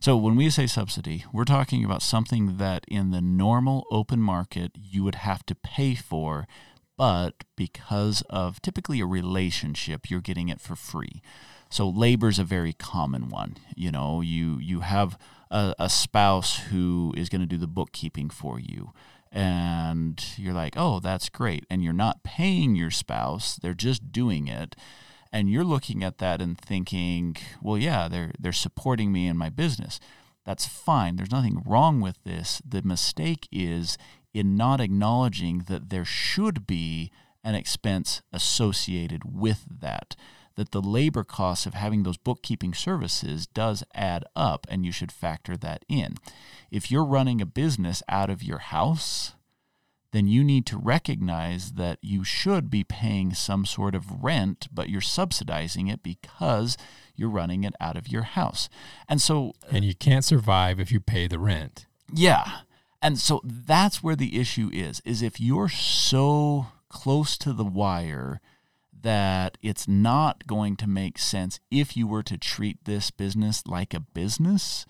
So 0.00 0.16
when 0.16 0.36
we 0.36 0.50
say 0.50 0.66
subsidy, 0.66 1.24
we're 1.32 1.44
talking 1.44 1.84
about 1.84 2.02
something 2.02 2.56
that 2.58 2.84
in 2.88 3.10
the 3.10 3.20
normal 3.20 3.84
open 3.90 4.20
market 4.20 4.72
you 4.74 5.04
would 5.04 5.16
have 5.16 5.46
to 5.46 5.54
pay 5.54 5.94
for, 5.94 6.46
but 6.96 7.44
because 7.56 8.22
of 8.30 8.60
typically 8.62 9.00
a 9.00 9.06
relationship, 9.06 10.10
you're 10.10 10.20
getting 10.20 10.48
it 10.48 10.60
for 10.60 10.76
free. 10.76 11.22
So 11.70 11.88
labor 11.88 12.28
is 12.28 12.38
a 12.38 12.44
very 12.44 12.72
common 12.72 13.28
one. 13.28 13.56
You 13.74 13.90
know, 13.90 14.20
you 14.20 14.58
you 14.58 14.80
have 14.80 15.18
a, 15.50 15.74
a 15.78 15.88
spouse 15.88 16.58
who 16.70 17.14
is 17.16 17.28
going 17.28 17.40
to 17.40 17.46
do 17.46 17.56
the 17.56 17.66
bookkeeping 17.66 18.30
for 18.30 18.60
you 18.60 18.92
and 19.32 20.22
you're 20.36 20.52
like, 20.52 20.74
oh, 20.76 21.00
that's 21.00 21.30
great. 21.30 21.64
And 21.70 21.82
you're 21.82 21.94
not 21.94 22.22
paying 22.22 22.76
your 22.76 22.90
spouse, 22.90 23.56
they're 23.56 23.72
just 23.72 24.12
doing 24.12 24.46
it. 24.46 24.76
And 25.32 25.50
you're 25.50 25.64
looking 25.64 26.04
at 26.04 26.18
that 26.18 26.42
and 26.42 26.58
thinking, 26.58 27.36
well, 27.62 27.78
yeah, 27.78 28.06
they're, 28.08 28.32
they're 28.38 28.52
supporting 28.52 29.10
me 29.10 29.26
in 29.26 29.38
my 29.38 29.48
business. 29.48 29.98
That's 30.44 30.66
fine. 30.66 31.16
There's 31.16 31.30
nothing 31.30 31.62
wrong 31.64 32.02
with 32.02 32.22
this. 32.24 32.60
The 32.68 32.82
mistake 32.82 33.48
is 33.50 33.96
in 34.34 34.56
not 34.56 34.80
acknowledging 34.80 35.64
that 35.68 35.90
there 35.90 36.04
should 36.04 36.66
be 36.66 37.10
an 37.44 37.54
expense 37.54 38.22
associated 38.32 39.22
with 39.24 39.64
that 39.80 40.14
that 40.54 40.70
the 40.70 40.82
labor 40.82 41.24
costs 41.24 41.64
of 41.64 41.74
having 41.74 42.02
those 42.02 42.18
bookkeeping 42.18 42.74
services 42.74 43.46
does 43.46 43.82
add 43.94 44.22
up 44.36 44.66
and 44.68 44.84
you 44.84 44.92
should 44.92 45.10
factor 45.10 45.56
that 45.56 45.82
in. 45.88 46.14
If 46.70 46.90
you're 46.90 47.06
running 47.06 47.40
a 47.40 47.46
business 47.46 48.02
out 48.08 48.28
of 48.28 48.42
your 48.42 48.58
house, 48.58 49.32
then 50.12 50.26
you 50.26 50.44
need 50.44 50.66
to 50.66 50.76
recognize 50.76 51.72
that 51.72 51.98
you 52.02 52.22
should 52.22 52.68
be 52.70 52.84
paying 52.84 53.32
some 53.32 53.64
sort 53.64 53.94
of 53.94 54.22
rent, 54.22 54.68
but 54.70 54.90
you're 54.90 55.00
subsidizing 55.00 55.88
it 55.88 56.02
because 56.02 56.76
you're 57.16 57.30
running 57.30 57.64
it 57.64 57.72
out 57.80 57.96
of 57.96 58.08
your 58.08 58.22
house. 58.22 58.68
And 59.08 59.22
so 59.22 59.54
And 59.70 59.86
you 59.86 59.94
can't 59.94 60.24
survive 60.24 60.78
if 60.78 60.92
you 60.92 61.00
pay 61.00 61.26
the 61.28 61.38
rent. 61.38 61.86
yeah. 62.12 62.58
And 63.02 63.18
so 63.18 63.40
that's 63.44 64.02
where 64.02 64.14
the 64.14 64.38
issue 64.38 64.70
is 64.72 65.02
is 65.04 65.22
if 65.22 65.40
you're 65.40 65.68
so 65.68 66.68
close 66.88 67.36
to 67.38 67.52
the 67.52 67.64
wire 67.64 68.40
that 69.02 69.58
it's 69.60 69.88
not 69.88 70.46
going 70.46 70.76
to 70.76 70.88
make 70.88 71.18
sense 71.18 71.58
if 71.70 71.96
you 71.96 72.06
were 72.06 72.22
to 72.22 72.38
treat 72.38 72.84
this 72.84 73.10
business 73.10 73.66
like 73.66 73.92
a 73.92 74.00
business, 74.00 74.86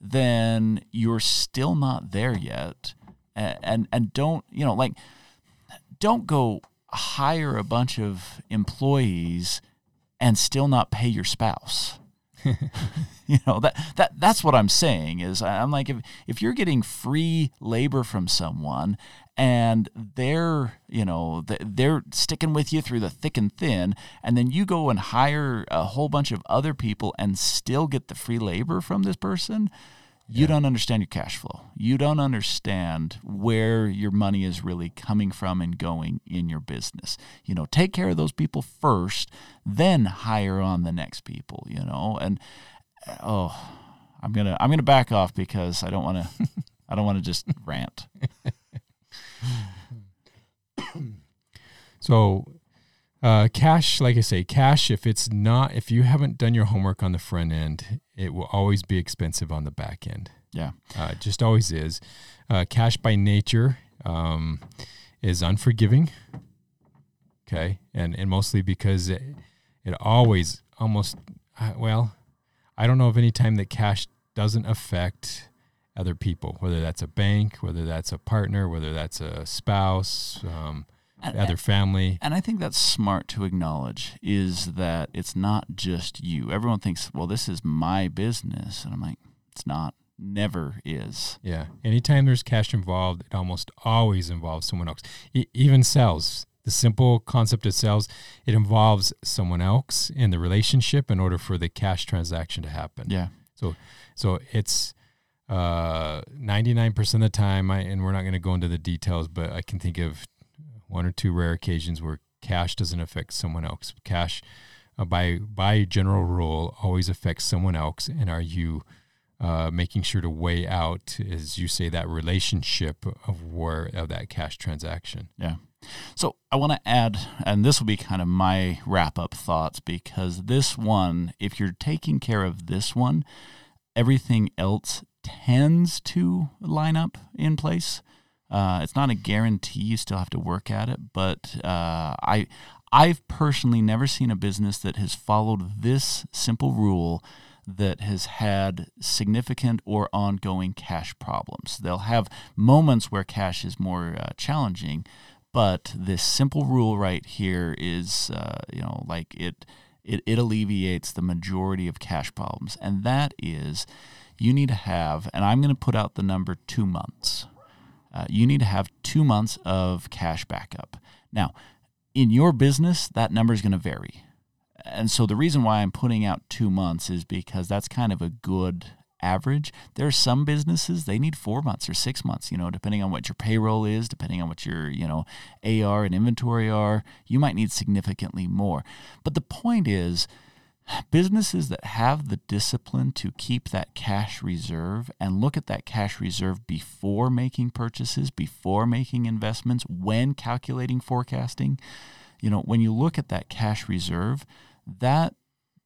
then 0.00 0.80
you're 0.90 1.20
still 1.20 1.74
not 1.74 2.12
there 2.12 2.36
yet. 2.36 2.94
And, 3.36 3.58
and, 3.62 3.88
and 3.92 4.12
don't, 4.14 4.44
you 4.50 4.64
know, 4.64 4.74
like, 4.74 4.92
don't 6.00 6.26
go 6.26 6.62
hire 6.88 7.56
a 7.56 7.64
bunch 7.64 7.98
of 7.98 8.40
employees 8.48 9.60
and 10.18 10.38
still 10.38 10.68
not 10.68 10.90
pay 10.90 11.08
your 11.08 11.24
spouse. 11.24 11.98
you 13.26 13.38
know 13.46 13.60
that 13.60 13.76
that 13.96 14.12
that's 14.18 14.42
what 14.42 14.54
I'm 14.54 14.68
saying 14.68 15.20
is 15.20 15.42
I'm 15.42 15.70
like 15.70 15.88
if 15.88 15.96
if 16.26 16.42
you're 16.42 16.52
getting 16.52 16.82
free 16.82 17.52
labor 17.60 18.02
from 18.02 18.28
someone 18.28 18.96
and 19.36 19.88
they're 19.94 20.74
you 20.88 21.04
know 21.04 21.44
they're 21.60 22.02
sticking 22.12 22.52
with 22.52 22.72
you 22.72 22.82
through 22.82 23.00
the 23.00 23.10
thick 23.10 23.36
and 23.36 23.56
thin 23.56 23.94
and 24.22 24.36
then 24.36 24.50
you 24.50 24.64
go 24.64 24.90
and 24.90 24.98
hire 24.98 25.64
a 25.68 25.84
whole 25.84 26.08
bunch 26.08 26.32
of 26.32 26.42
other 26.48 26.74
people 26.74 27.14
and 27.18 27.38
still 27.38 27.86
get 27.86 28.08
the 28.08 28.14
free 28.14 28.38
labor 28.38 28.80
from 28.80 29.02
this 29.04 29.16
person 29.16 29.70
you 30.34 30.46
don't 30.46 30.64
understand 30.64 31.02
your 31.02 31.08
cash 31.08 31.36
flow. 31.36 31.66
You 31.76 31.98
don't 31.98 32.20
understand 32.20 33.18
where 33.22 33.86
your 33.86 34.10
money 34.10 34.44
is 34.44 34.64
really 34.64 34.90
coming 34.90 35.30
from 35.30 35.60
and 35.60 35.78
going 35.78 36.20
in 36.26 36.48
your 36.48 36.60
business. 36.60 37.16
You 37.44 37.54
know 37.54 37.66
take 37.66 37.92
care 37.92 38.10
of 38.10 38.16
those 38.16 38.32
people 38.32 38.62
first 38.62 39.30
then 39.64 40.06
hire 40.06 40.60
on 40.60 40.82
the 40.82 40.92
next 40.92 41.22
people 41.24 41.66
you 41.68 41.84
know? 41.84 42.18
And 42.20 42.40
oh 43.22 43.56
i'm 44.22 44.32
gonna 44.32 44.56
i'm 44.60 44.70
gonna 44.70 44.82
back 44.82 45.10
off 45.10 45.34
because 45.34 45.82
i 45.82 45.90
don't 45.90 46.04
want 46.04 46.18
to 46.18 46.48
i 46.88 46.94
don't 46.94 47.06
want 47.06 47.18
to 47.18 47.24
just 47.24 47.46
rant. 47.64 48.06
So, 52.02 52.44
uh, 53.22 53.48
cash, 53.52 54.00
like 54.00 54.16
I 54.16 54.20
say, 54.20 54.44
cash, 54.44 54.90
if 54.90 55.06
it's 55.06 55.30
not, 55.30 55.74
if 55.74 55.90
you 55.90 56.02
haven't 56.02 56.38
done 56.38 56.54
your 56.54 56.64
homework 56.66 57.02
on 57.02 57.12
the 57.12 57.18
front 57.18 57.52
end, 57.52 58.00
it 58.16 58.34
will 58.34 58.48
always 58.52 58.82
be 58.82 58.98
expensive 58.98 59.52
on 59.52 59.64
the 59.64 59.70
back 59.70 60.06
end. 60.06 60.30
yeah 60.52 60.72
Uh, 60.98 61.10
it 61.12 61.20
just 61.20 61.42
always 61.42 61.70
is. 61.70 62.00
Uh, 62.50 62.64
cash 62.68 62.96
by 62.96 63.14
nature 63.14 63.78
um, 64.04 64.60
is 65.22 65.42
unforgiving. 65.42 66.10
Okay. 67.46 67.78
And, 67.94 68.18
and 68.18 68.28
mostly 68.28 68.62
because 68.62 69.08
it, 69.08 69.22
it 69.84 69.94
always 70.00 70.62
almost, 70.78 71.16
uh, 71.60 71.74
well, 71.78 72.16
I 72.76 72.86
don't 72.86 72.98
know 72.98 73.08
of 73.08 73.16
any 73.16 73.30
time 73.30 73.56
that 73.56 73.70
cash 73.70 74.08
doesn't 74.34 74.66
affect 74.66 75.48
other 75.96 76.14
people, 76.14 76.56
whether 76.60 76.80
that's 76.80 77.02
a 77.02 77.06
bank, 77.06 77.58
whether 77.58 77.84
that's 77.84 78.12
a 78.12 78.18
partner, 78.18 78.68
whether 78.68 78.92
that's 78.92 79.20
a 79.20 79.44
spouse, 79.44 80.42
um, 80.44 80.86
And- 81.22 81.38
other 81.38 81.56
family. 81.56 82.18
And 82.20 82.34
I 82.34 82.40
think 82.40 82.60
that's 82.60 82.78
smart 82.78 83.28
to 83.28 83.44
acknowledge 83.44 84.12
is 84.22 84.74
that 84.74 85.10
it's 85.14 85.36
not 85.36 85.66
just 85.74 86.22
you. 86.22 86.50
Everyone 86.50 86.78
thinks, 86.80 87.10
well, 87.14 87.26
this 87.26 87.48
is 87.48 87.60
my 87.64 88.08
business. 88.08 88.84
And 88.84 88.92
I'm 88.94 89.00
like, 89.00 89.18
it's 89.52 89.66
not, 89.66 89.94
never 90.18 90.76
is. 90.84 91.38
Yeah. 91.42 91.66
Anytime 91.84 92.26
there's 92.26 92.42
cash 92.42 92.72
involved, 92.74 93.24
it 93.30 93.34
almost 93.34 93.70
always 93.84 94.30
involves 94.30 94.66
someone 94.66 94.88
else. 94.88 95.00
E- 95.34 95.46
even 95.54 95.82
sales, 95.82 96.46
the 96.64 96.70
simple 96.70 97.20
concept 97.20 97.66
of 97.66 97.74
sales, 97.74 98.08
it 98.46 98.54
involves 98.54 99.12
someone 99.22 99.60
else 99.60 100.10
in 100.14 100.30
the 100.30 100.38
relationship 100.38 101.10
in 101.10 101.18
order 101.20 101.38
for 101.38 101.58
the 101.58 101.68
cash 101.68 102.06
transaction 102.06 102.62
to 102.62 102.68
happen. 102.68 103.06
Yeah. 103.08 103.28
So, 103.54 103.76
so 104.14 104.38
it's 104.52 104.94
uh, 105.48 106.22
99% 106.32 107.14
of 107.14 107.20
the 107.20 107.28
time, 107.28 107.70
I, 107.70 107.80
and 107.80 108.02
we're 108.02 108.12
not 108.12 108.22
going 108.22 108.32
to 108.32 108.38
go 108.38 108.54
into 108.54 108.68
the 108.68 108.78
details, 108.78 109.28
but 109.28 109.52
I 109.52 109.60
can 109.62 109.78
think 109.78 109.98
of 109.98 110.24
one 110.92 111.06
or 111.06 111.12
two 111.12 111.32
rare 111.32 111.52
occasions 111.52 112.02
where 112.02 112.20
cash 112.40 112.76
doesn't 112.76 113.00
affect 113.00 113.32
someone 113.32 113.64
else. 113.64 113.94
Cash, 114.04 114.42
uh, 114.98 115.04
by 115.04 115.38
by 115.38 115.84
general 115.84 116.24
rule, 116.24 116.76
always 116.82 117.08
affects 117.08 117.44
someone 117.44 117.74
else. 117.74 118.08
And 118.08 118.28
are 118.28 118.40
you 118.40 118.82
uh, 119.40 119.70
making 119.72 120.02
sure 120.02 120.20
to 120.20 120.30
weigh 120.30 120.66
out, 120.66 121.18
as 121.18 121.58
you 121.58 121.66
say, 121.66 121.88
that 121.88 122.08
relationship 122.08 123.06
of 123.26 123.42
where 123.42 123.90
of 123.94 124.08
that 124.08 124.28
cash 124.28 124.58
transaction? 124.58 125.28
Yeah. 125.38 125.56
So 126.14 126.36
I 126.52 126.56
want 126.56 126.72
to 126.72 126.88
add, 126.88 127.18
and 127.44 127.64
this 127.64 127.80
will 127.80 127.86
be 127.86 127.96
kind 127.96 128.22
of 128.22 128.28
my 128.28 128.80
wrap 128.86 129.18
up 129.18 129.34
thoughts 129.34 129.80
because 129.80 130.44
this 130.44 130.78
one, 130.78 131.32
if 131.40 131.58
you're 131.58 131.74
taking 131.78 132.20
care 132.20 132.44
of 132.44 132.66
this 132.66 132.94
one, 132.94 133.24
everything 133.96 134.50
else 134.56 135.02
tends 135.24 136.00
to 136.00 136.50
line 136.60 136.96
up 136.96 137.18
in 137.34 137.56
place. 137.56 138.02
Uh, 138.52 138.80
it's 138.82 138.94
not 138.94 139.10
a 139.10 139.14
guarantee; 139.14 139.80
you 139.80 139.96
still 139.96 140.18
have 140.18 140.30
to 140.30 140.38
work 140.38 140.70
at 140.70 140.88
it. 140.88 141.12
But 141.12 141.56
uh, 141.64 142.14
I, 142.22 142.46
I've 142.92 143.26
personally 143.26 143.82
never 143.82 144.06
seen 144.06 144.30
a 144.30 144.36
business 144.36 144.78
that 144.78 144.96
has 144.96 145.14
followed 145.14 145.82
this 145.82 146.26
simple 146.30 146.72
rule 146.74 147.24
that 147.66 148.00
has 148.00 148.26
had 148.26 148.88
significant 149.00 149.80
or 149.84 150.08
ongoing 150.12 150.74
cash 150.74 151.18
problems. 151.18 151.78
They'll 151.78 151.98
have 151.98 152.28
moments 152.56 153.10
where 153.10 153.24
cash 153.24 153.64
is 153.64 153.80
more 153.80 154.16
uh, 154.18 154.30
challenging, 154.36 155.06
but 155.52 155.94
this 155.96 156.22
simple 156.22 156.64
rule 156.64 156.98
right 156.98 157.24
here 157.24 157.74
is, 157.78 158.30
uh, 158.34 158.60
you 158.72 158.82
know, 158.82 159.04
like 159.08 159.34
it, 159.36 159.64
it, 160.04 160.22
it 160.26 160.38
alleviates 160.38 161.12
the 161.12 161.22
majority 161.22 161.86
of 161.88 162.00
cash 162.00 162.34
problems, 162.34 162.76
and 162.80 163.04
that 163.04 163.32
is, 163.40 163.86
you 164.38 164.52
need 164.52 164.68
to 164.68 164.74
have, 164.74 165.28
and 165.32 165.44
I'm 165.44 165.60
going 165.60 165.74
to 165.74 165.78
put 165.78 165.94
out 165.94 166.16
the 166.16 166.22
number 166.22 166.56
two 166.66 166.84
months. 166.84 167.46
Uh, 168.12 168.26
you 168.28 168.46
need 168.46 168.60
to 168.60 168.66
have 168.66 168.90
two 169.02 169.24
months 169.24 169.58
of 169.64 170.10
cash 170.10 170.44
backup. 170.44 170.96
Now, 171.32 171.52
in 172.14 172.30
your 172.30 172.52
business, 172.52 173.08
that 173.08 173.32
number 173.32 173.54
is 173.54 173.62
going 173.62 173.72
to 173.72 173.78
vary. 173.78 174.24
And 174.84 175.10
so 175.10 175.26
the 175.26 175.36
reason 175.36 175.62
why 175.62 175.80
I'm 175.80 175.92
putting 175.92 176.24
out 176.24 176.42
two 176.48 176.70
months 176.70 177.08
is 177.08 177.24
because 177.24 177.68
that's 177.68 177.88
kind 177.88 178.12
of 178.12 178.20
a 178.20 178.28
good 178.28 178.86
average. 179.22 179.72
There 179.94 180.06
are 180.06 180.12
some 180.12 180.44
businesses 180.44 181.04
they 181.04 181.18
need 181.18 181.36
four 181.36 181.62
months 181.62 181.88
or 181.88 181.94
six 181.94 182.24
months, 182.24 182.50
you 182.50 182.58
know, 182.58 182.70
depending 182.70 183.02
on 183.02 183.10
what 183.10 183.28
your 183.28 183.36
payroll 183.36 183.84
is, 183.84 184.08
depending 184.08 184.42
on 184.42 184.48
what 184.48 184.66
your, 184.66 184.90
you 184.90 185.06
know, 185.06 185.24
AR 185.64 186.04
and 186.04 186.14
inventory 186.14 186.68
are. 186.68 187.04
You 187.26 187.38
might 187.38 187.54
need 187.54 187.70
significantly 187.70 188.48
more. 188.48 188.84
But 189.22 189.34
the 189.34 189.40
point 189.40 189.86
is, 189.86 190.26
businesses 191.10 191.68
that 191.68 191.84
have 191.84 192.28
the 192.28 192.38
discipline 192.48 193.12
to 193.12 193.32
keep 193.32 193.68
that 193.68 193.94
cash 193.94 194.42
reserve 194.42 195.10
and 195.20 195.40
look 195.40 195.56
at 195.56 195.66
that 195.66 195.86
cash 195.86 196.20
reserve 196.20 196.66
before 196.66 197.30
making 197.30 197.70
purchases, 197.70 198.30
before 198.30 198.86
making 198.86 199.26
investments, 199.26 199.84
when 199.88 200.34
calculating 200.34 201.00
forecasting, 201.00 201.78
you 202.40 202.50
know, 202.50 202.60
when 202.60 202.80
you 202.80 202.92
look 202.92 203.18
at 203.18 203.28
that 203.28 203.48
cash 203.48 203.88
reserve, 203.88 204.44
that 204.86 205.34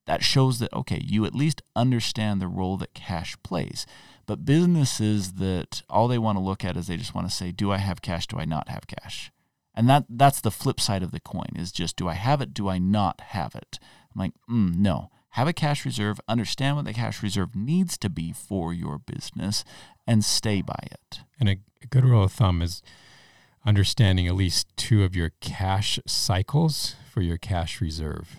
that 0.06 0.22
shows 0.22 0.60
that 0.60 0.72
okay, 0.72 1.00
you 1.04 1.24
at 1.24 1.34
least 1.34 1.62
understand 1.74 2.40
the 2.40 2.48
role 2.48 2.76
that 2.76 2.94
cash 2.94 3.36
plays. 3.42 3.86
But 4.24 4.44
businesses 4.44 5.34
that 5.34 5.82
all 5.88 6.08
they 6.08 6.18
want 6.18 6.36
to 6.38 6.42
look 6.42 6.64
at 6.64 6.76
is 6.76 6.86
they 6.86 6.96
just 6.96 7.14
want 7.14 7.28
to 7.28 7.34
say, 7.34 7.52
do 7.52 7.70
I 7.70 7.78
have 7.78 8.02
cash? 8.02 8.26
Do 8.26 8.38
I 8.38 8.44
not 8.44 8.68
have 8.68 8.86
cash? 8.86 9.30
And 9.74 9.88
that 9.90 10.06
that's 10.08 10.40
the 10.40 10.50
flip 10.50 10.80
side 10.80 11.02
of 11.02 11.10
the 11.12 11.20
coin 11.20 11.50
is 11.54 11.70
just 11.70 11.96
do 11.96 12.08
I 12.08 12.14
have 12.14 12.40
it? 12.40 12.54
Do 12.54 12.68
I 12.68 12.78
not 12.78 13.20
have 13.20 13.54
it? 13.54 13.78
I'm 14.16 14.20
like, 14.24 14.32
mm, 14.50 14.76
no. 14.76 15.10
Have 15.30 15.48
a 15.48 15.52
cash 15.52 15.84
reserve, 15.84 16.18
understand 16.28 16.76
what 16.76 16.86
the 16.86 16.94
cash 16.94 17.22
reserve 17.22 17.54
needs 17.54 17.98
to 17.98 18.08
be 18.08 18.32
for 18.32 18.72
your 18.72 18.98
business, 18.98 19.64
and 20.06 20.24
stay 20.24 20.62
by 20.62 20.78
it. 20.90 21.20
And 21.38 21.48
a, 21.50 21.56
a 21.82 21.86
good 21.86 22.04
rule 22.04 22.24
of 22.24 22.32
thumb 22.32 22.62
is 22.62 22.82
understanding 23.66 24.26
at 24.26 24.34
least 24.34 24.74
two 24.76 25.04
of 25.04 25.14
your 25.14 25.32
cash 25.40 25.98
cycles 26.06 26.94
for 27.12 27.20
your 27.20 27.36
cash 27.36 27.80
reserve. 27.80 28.36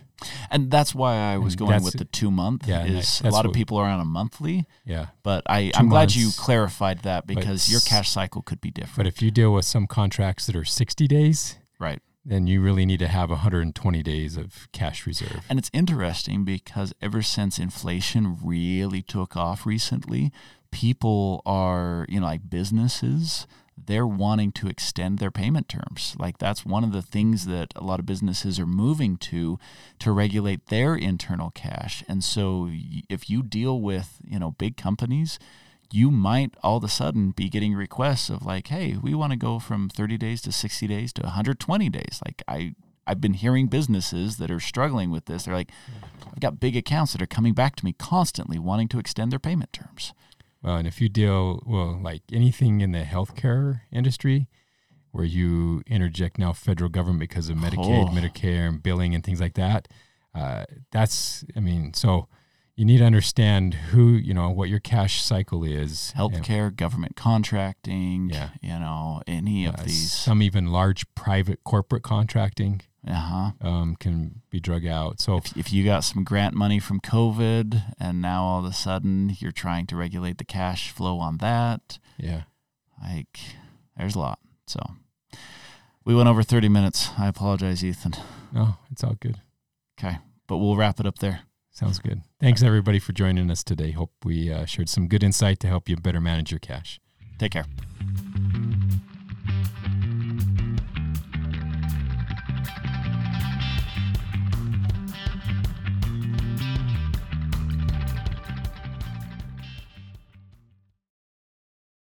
And 0.49 0.71
that's 0.71 0.95
why 0.95 1.15
I 1.15 1.37
was 1.37 1.53
And 1.53 1.59
going 1.59 1.83
with 1.83 1.99
the 1.99 2.05
two 2.05 2.31
month. 2.31 2.67
Yeah, 2.67 2.85
is 2.85 3.21
a 3.21 3.29
lot 3.29 3.45
of 3.45 3.53
people 3.53 3.77
are 3.77 3.85
on 3.85 3.99
a 3.99 4.05
monthly, 4.05 4.65
Yeah. 4.83 5.07
but 5.21 5.43
I, 5.47 5.71
I'm 5.75 5.89
glad 5.89 6.15
you 6.15 6.31
clarified 6.35 7.03
that 7.03 7.27
because 7.27 7.69
your 7.69 7.81
cash 7.81 8.09
cycle 8.09 8.41
could 8.41 8.59
be 8.59 8.71
different. 8.71 8.97
But 8.97 9.05
if 9.05 9.21
you 9.21 9.29
deal 9.29 9.53
with 9.53 9.65
some 9.65 9.85
contracts 9.85 10.47
that 10.47 10.55
are 10.55 10.65
60 10.65 11.07
days, 11.07 11.57
right. 11.79 11.99
Then 12.27 12.45
you 12.45 12.61
really 12.61 12.85
need 12.85 12.99
to 12.99 13.07
have 13.07 13.29
120 13.29 14.03
days 14.03 14.35
of 14.35 14.67
cash 14.73 15.07
reserve. 15.07 15.45
And 15.49 15.57
it's 15.57 15.71
interesting 15.71 16.43
because 16.43 16.93
ever 17.01 17.21
since 17.21 17.57
inflation 17.57 18.37
really 18.43 19.01
took 19.01 19.37
off 19.37 19.65
recently, 19.65 20.33
people 20.69 21.41
are, 21.45 22.05
you 22.09 22.19
know, 22.19 22.25
like 22.25 22.49
businesses, 22.49 23.47
they're 23.77 24.05
wanting 24.05 24.51
to 24.51 24.67
extend 24.67 25.19
their 25.19 25.31
payment 25.31 25.69
terms. 25.69 26.17
Like 26.19 26.37
that's 26.37 26.65
one 26.65 26.83
of 26.83 26.91
the 26.91 27.01
things 27.01 27.45
that 27.45 27.71
a 27.77 27.83
lot 27.83 27.99
of 27.99 28.05
businesses 28.05 28.59
are 28.59 28.65
moving 28.65 29.15
to 29.17 29.57
to 29.99 30.11
regulate 30.11 30.67
their 30.67 30.95
internal 30.95 31.51
cash. 31.51 32.03
And 32.09 32.25
so 32.25 32.69
if 33.09 33.29
you 33.29 33.41
deal 33.41 33.79
with, 33.79 34.17
you 34.27 34.37
know, 34.37 34.51
big 34.51 34.75
companies, 34.75 35.39
you 35.91 36.11
might 36.11 36.55
all 36.63 36.77
of 36.77 36.83
a 36.83 36.89
sudden 36.89 37.31
be 37.31 37.49
getting 37.49 37.73
requests 37.73 38.29
of 38.29 38.45
like, 38.45 38.67
hey, 38.67 38.95
we 39.01 39.13
want 39.13 39.31
to 39.31 39.37
go 39.37 39.59
from 39.59 39.89
30 39.89 40.17
days 40.17 40.41
to 40.41 40.51
60 40.51 40.87
days 40.87 41.13
to 41.13 41.21
120 41.23 41.89
days. 41.89 42.21
Like 42.25 42.43
I 42.47 42.75
I've 43.09 43.21
been 43.21 43.35
hearing 43.35 43.67
businesses 43.67 44.35
that 44.37 44.51
are 44.51 44.59
struggling 44.59 45.11
with 45.11 45.25
this. 45.25 45.45
They're 45.45 45.53
like, 45.53 45.71
I've 46.25 46.41
got 46.41 46.59
big 46.59 46.75
accounts 46.75 47.13
that 47.13 47.21
are 47.21 47.25
coming 47.27 47.53
back 47.53 47.77
to 47.77 47.85
me 47.85 47.93
constantly 47.93 48.59
wanting 48.59 48.89
to 48.89 48.99
extend 48.99 49.31
their 49.31 49.39
payment 49.39 49.71
terms. 49.71 50.13
Well, 50.61 50.75
and 50.75 50.85
if 50.87 50.99
you 50.99 51.07
deal, 51.07 51.63
well, 51.65 51.97
like 52.01 52.23
anything 52.33 52.81
in 52.81 52.91
the 52.91 53.03
healthcare 53.03 53.81
industry 53.93 54.49
where 55.11 55.23
you 55.23 55.83
interject 55.87 56.37
now 56.37 56.51
federal 56.51 56.89
government 56.89 57.21
because 57.21 57.47
of 57.47 57.55
Medicaid, 57.55 58.09
Oh. 58.09 58.13
Medicare, 58.13 58.67
and 58.67 58.83
billing 58.83 59.15
and 59.15 59.23
things 59.23 59.39
like 59.39 59.53
that, 59.53 59.87
uh, 60.35 60.65
that's, 60.91 61.45
I 61.55 61.61
mean, 61.61 61.93
so 61.93 62.27
you 62.77 62.85
need 62.85 62.99
to 62.99 63.03
understand 63.05 63.73
who, 63.73 64.09
you 64.11 64.33
know, 64.33 64.49
what 64.51 64.69
your 64.69 64.79
cash 64.79 65.21
cycle 65.21 65.63
is. 65.65 66.13
and, 66.15 66.31
Healthcare, 66.31 66.73
government 66.73 67.15
contracting, 67.17 68.29
Yeah. 68.29 68.51
you 68.61 68.69
know, 68.79 69.21
any 69.27 69.65
uh, 69.67 69.71
of 69.71 69.83
these. 69.85 70.13
Some 70.13 70.41
even 70.41 70.67
large 70.67 71.03
private 71.15 71.63
corporate 71.65 72.03
contracting 72.03 72.81
Uh-huh. 73.07 73.51
um, 73.61 73.95
can 73.95 74.41
be 74.51 74.59
drug 74.59 74.85
out. 74.85 75.19
So, 75.19 75.37
If, 75.37 75.57
if 75.57 75.73
you 75.73 75.83
got 75.83 76.03
some 76.03 76.23
grant 76.23 76.53
money 76.53 76.79
from 76.79 76.99
COVID 77.01 77.95
and 77.99 78.21
now 78.21 78.43
all 78.43 78.59
of 78.59 78.65
a 78.65 78.73
sudden 78.73 79.35
you're 79.39 79.51
trying 79.51 79.87
to 79.87 79.95
regulate 79.95 80.37
the 80.37 80.45
cash 80.45 80.91
flow 80.91 81.17
on 81.19 81.37
that, 81.37 81.97
yeah. 82.17 82.43
like 83.01 83.39
there's 83.97 84.13
a 84.15 84.19
lot. 84.19 84.39
So 84.67 84.79
we 86.05 86.13
went 86.13 86.29
over 86.29 86.43
30 86.43 86.69
minutes. 86.69 87.09
I 87.17 87.27
apologize, 87.27 87.83
Ethan. 87.83 88.13
No, 88.53 88.77
it's 88.91 89.03
all 89.03 89.15
good. 89.19 89.41
Okay. 89.99 90.19
But 90.47 90.57
we'll 90.57 90.77
wrap 90.77 90.99
it 90.99 91.05
up 91.07 91.19
there. 91.19 91.41
Sounds 91.77 91.99
good. 91.99 92.23
Thanks 92.41 92.63
everybody 92.63 92.97
for 92.97 93.13
joining 93.13 93.51
us 93.51 93.63
today. 93.63 93.91
Hope 93.91 94.11
we 94.25 94.51
uh, 94.51 94.65
shared 94.65 94.89
some 94.89 95.07
good 95.07 95.21
insight 95.21 95.59
to 95.59 95.67
help 95.67 95.87
you 95.87 95.95
better 95.95 96.19
manage 96.19 96.49
your 96.49 96.59
cash. 96.59 96.99
Take 97.37 97.51
care. 97.51 97.65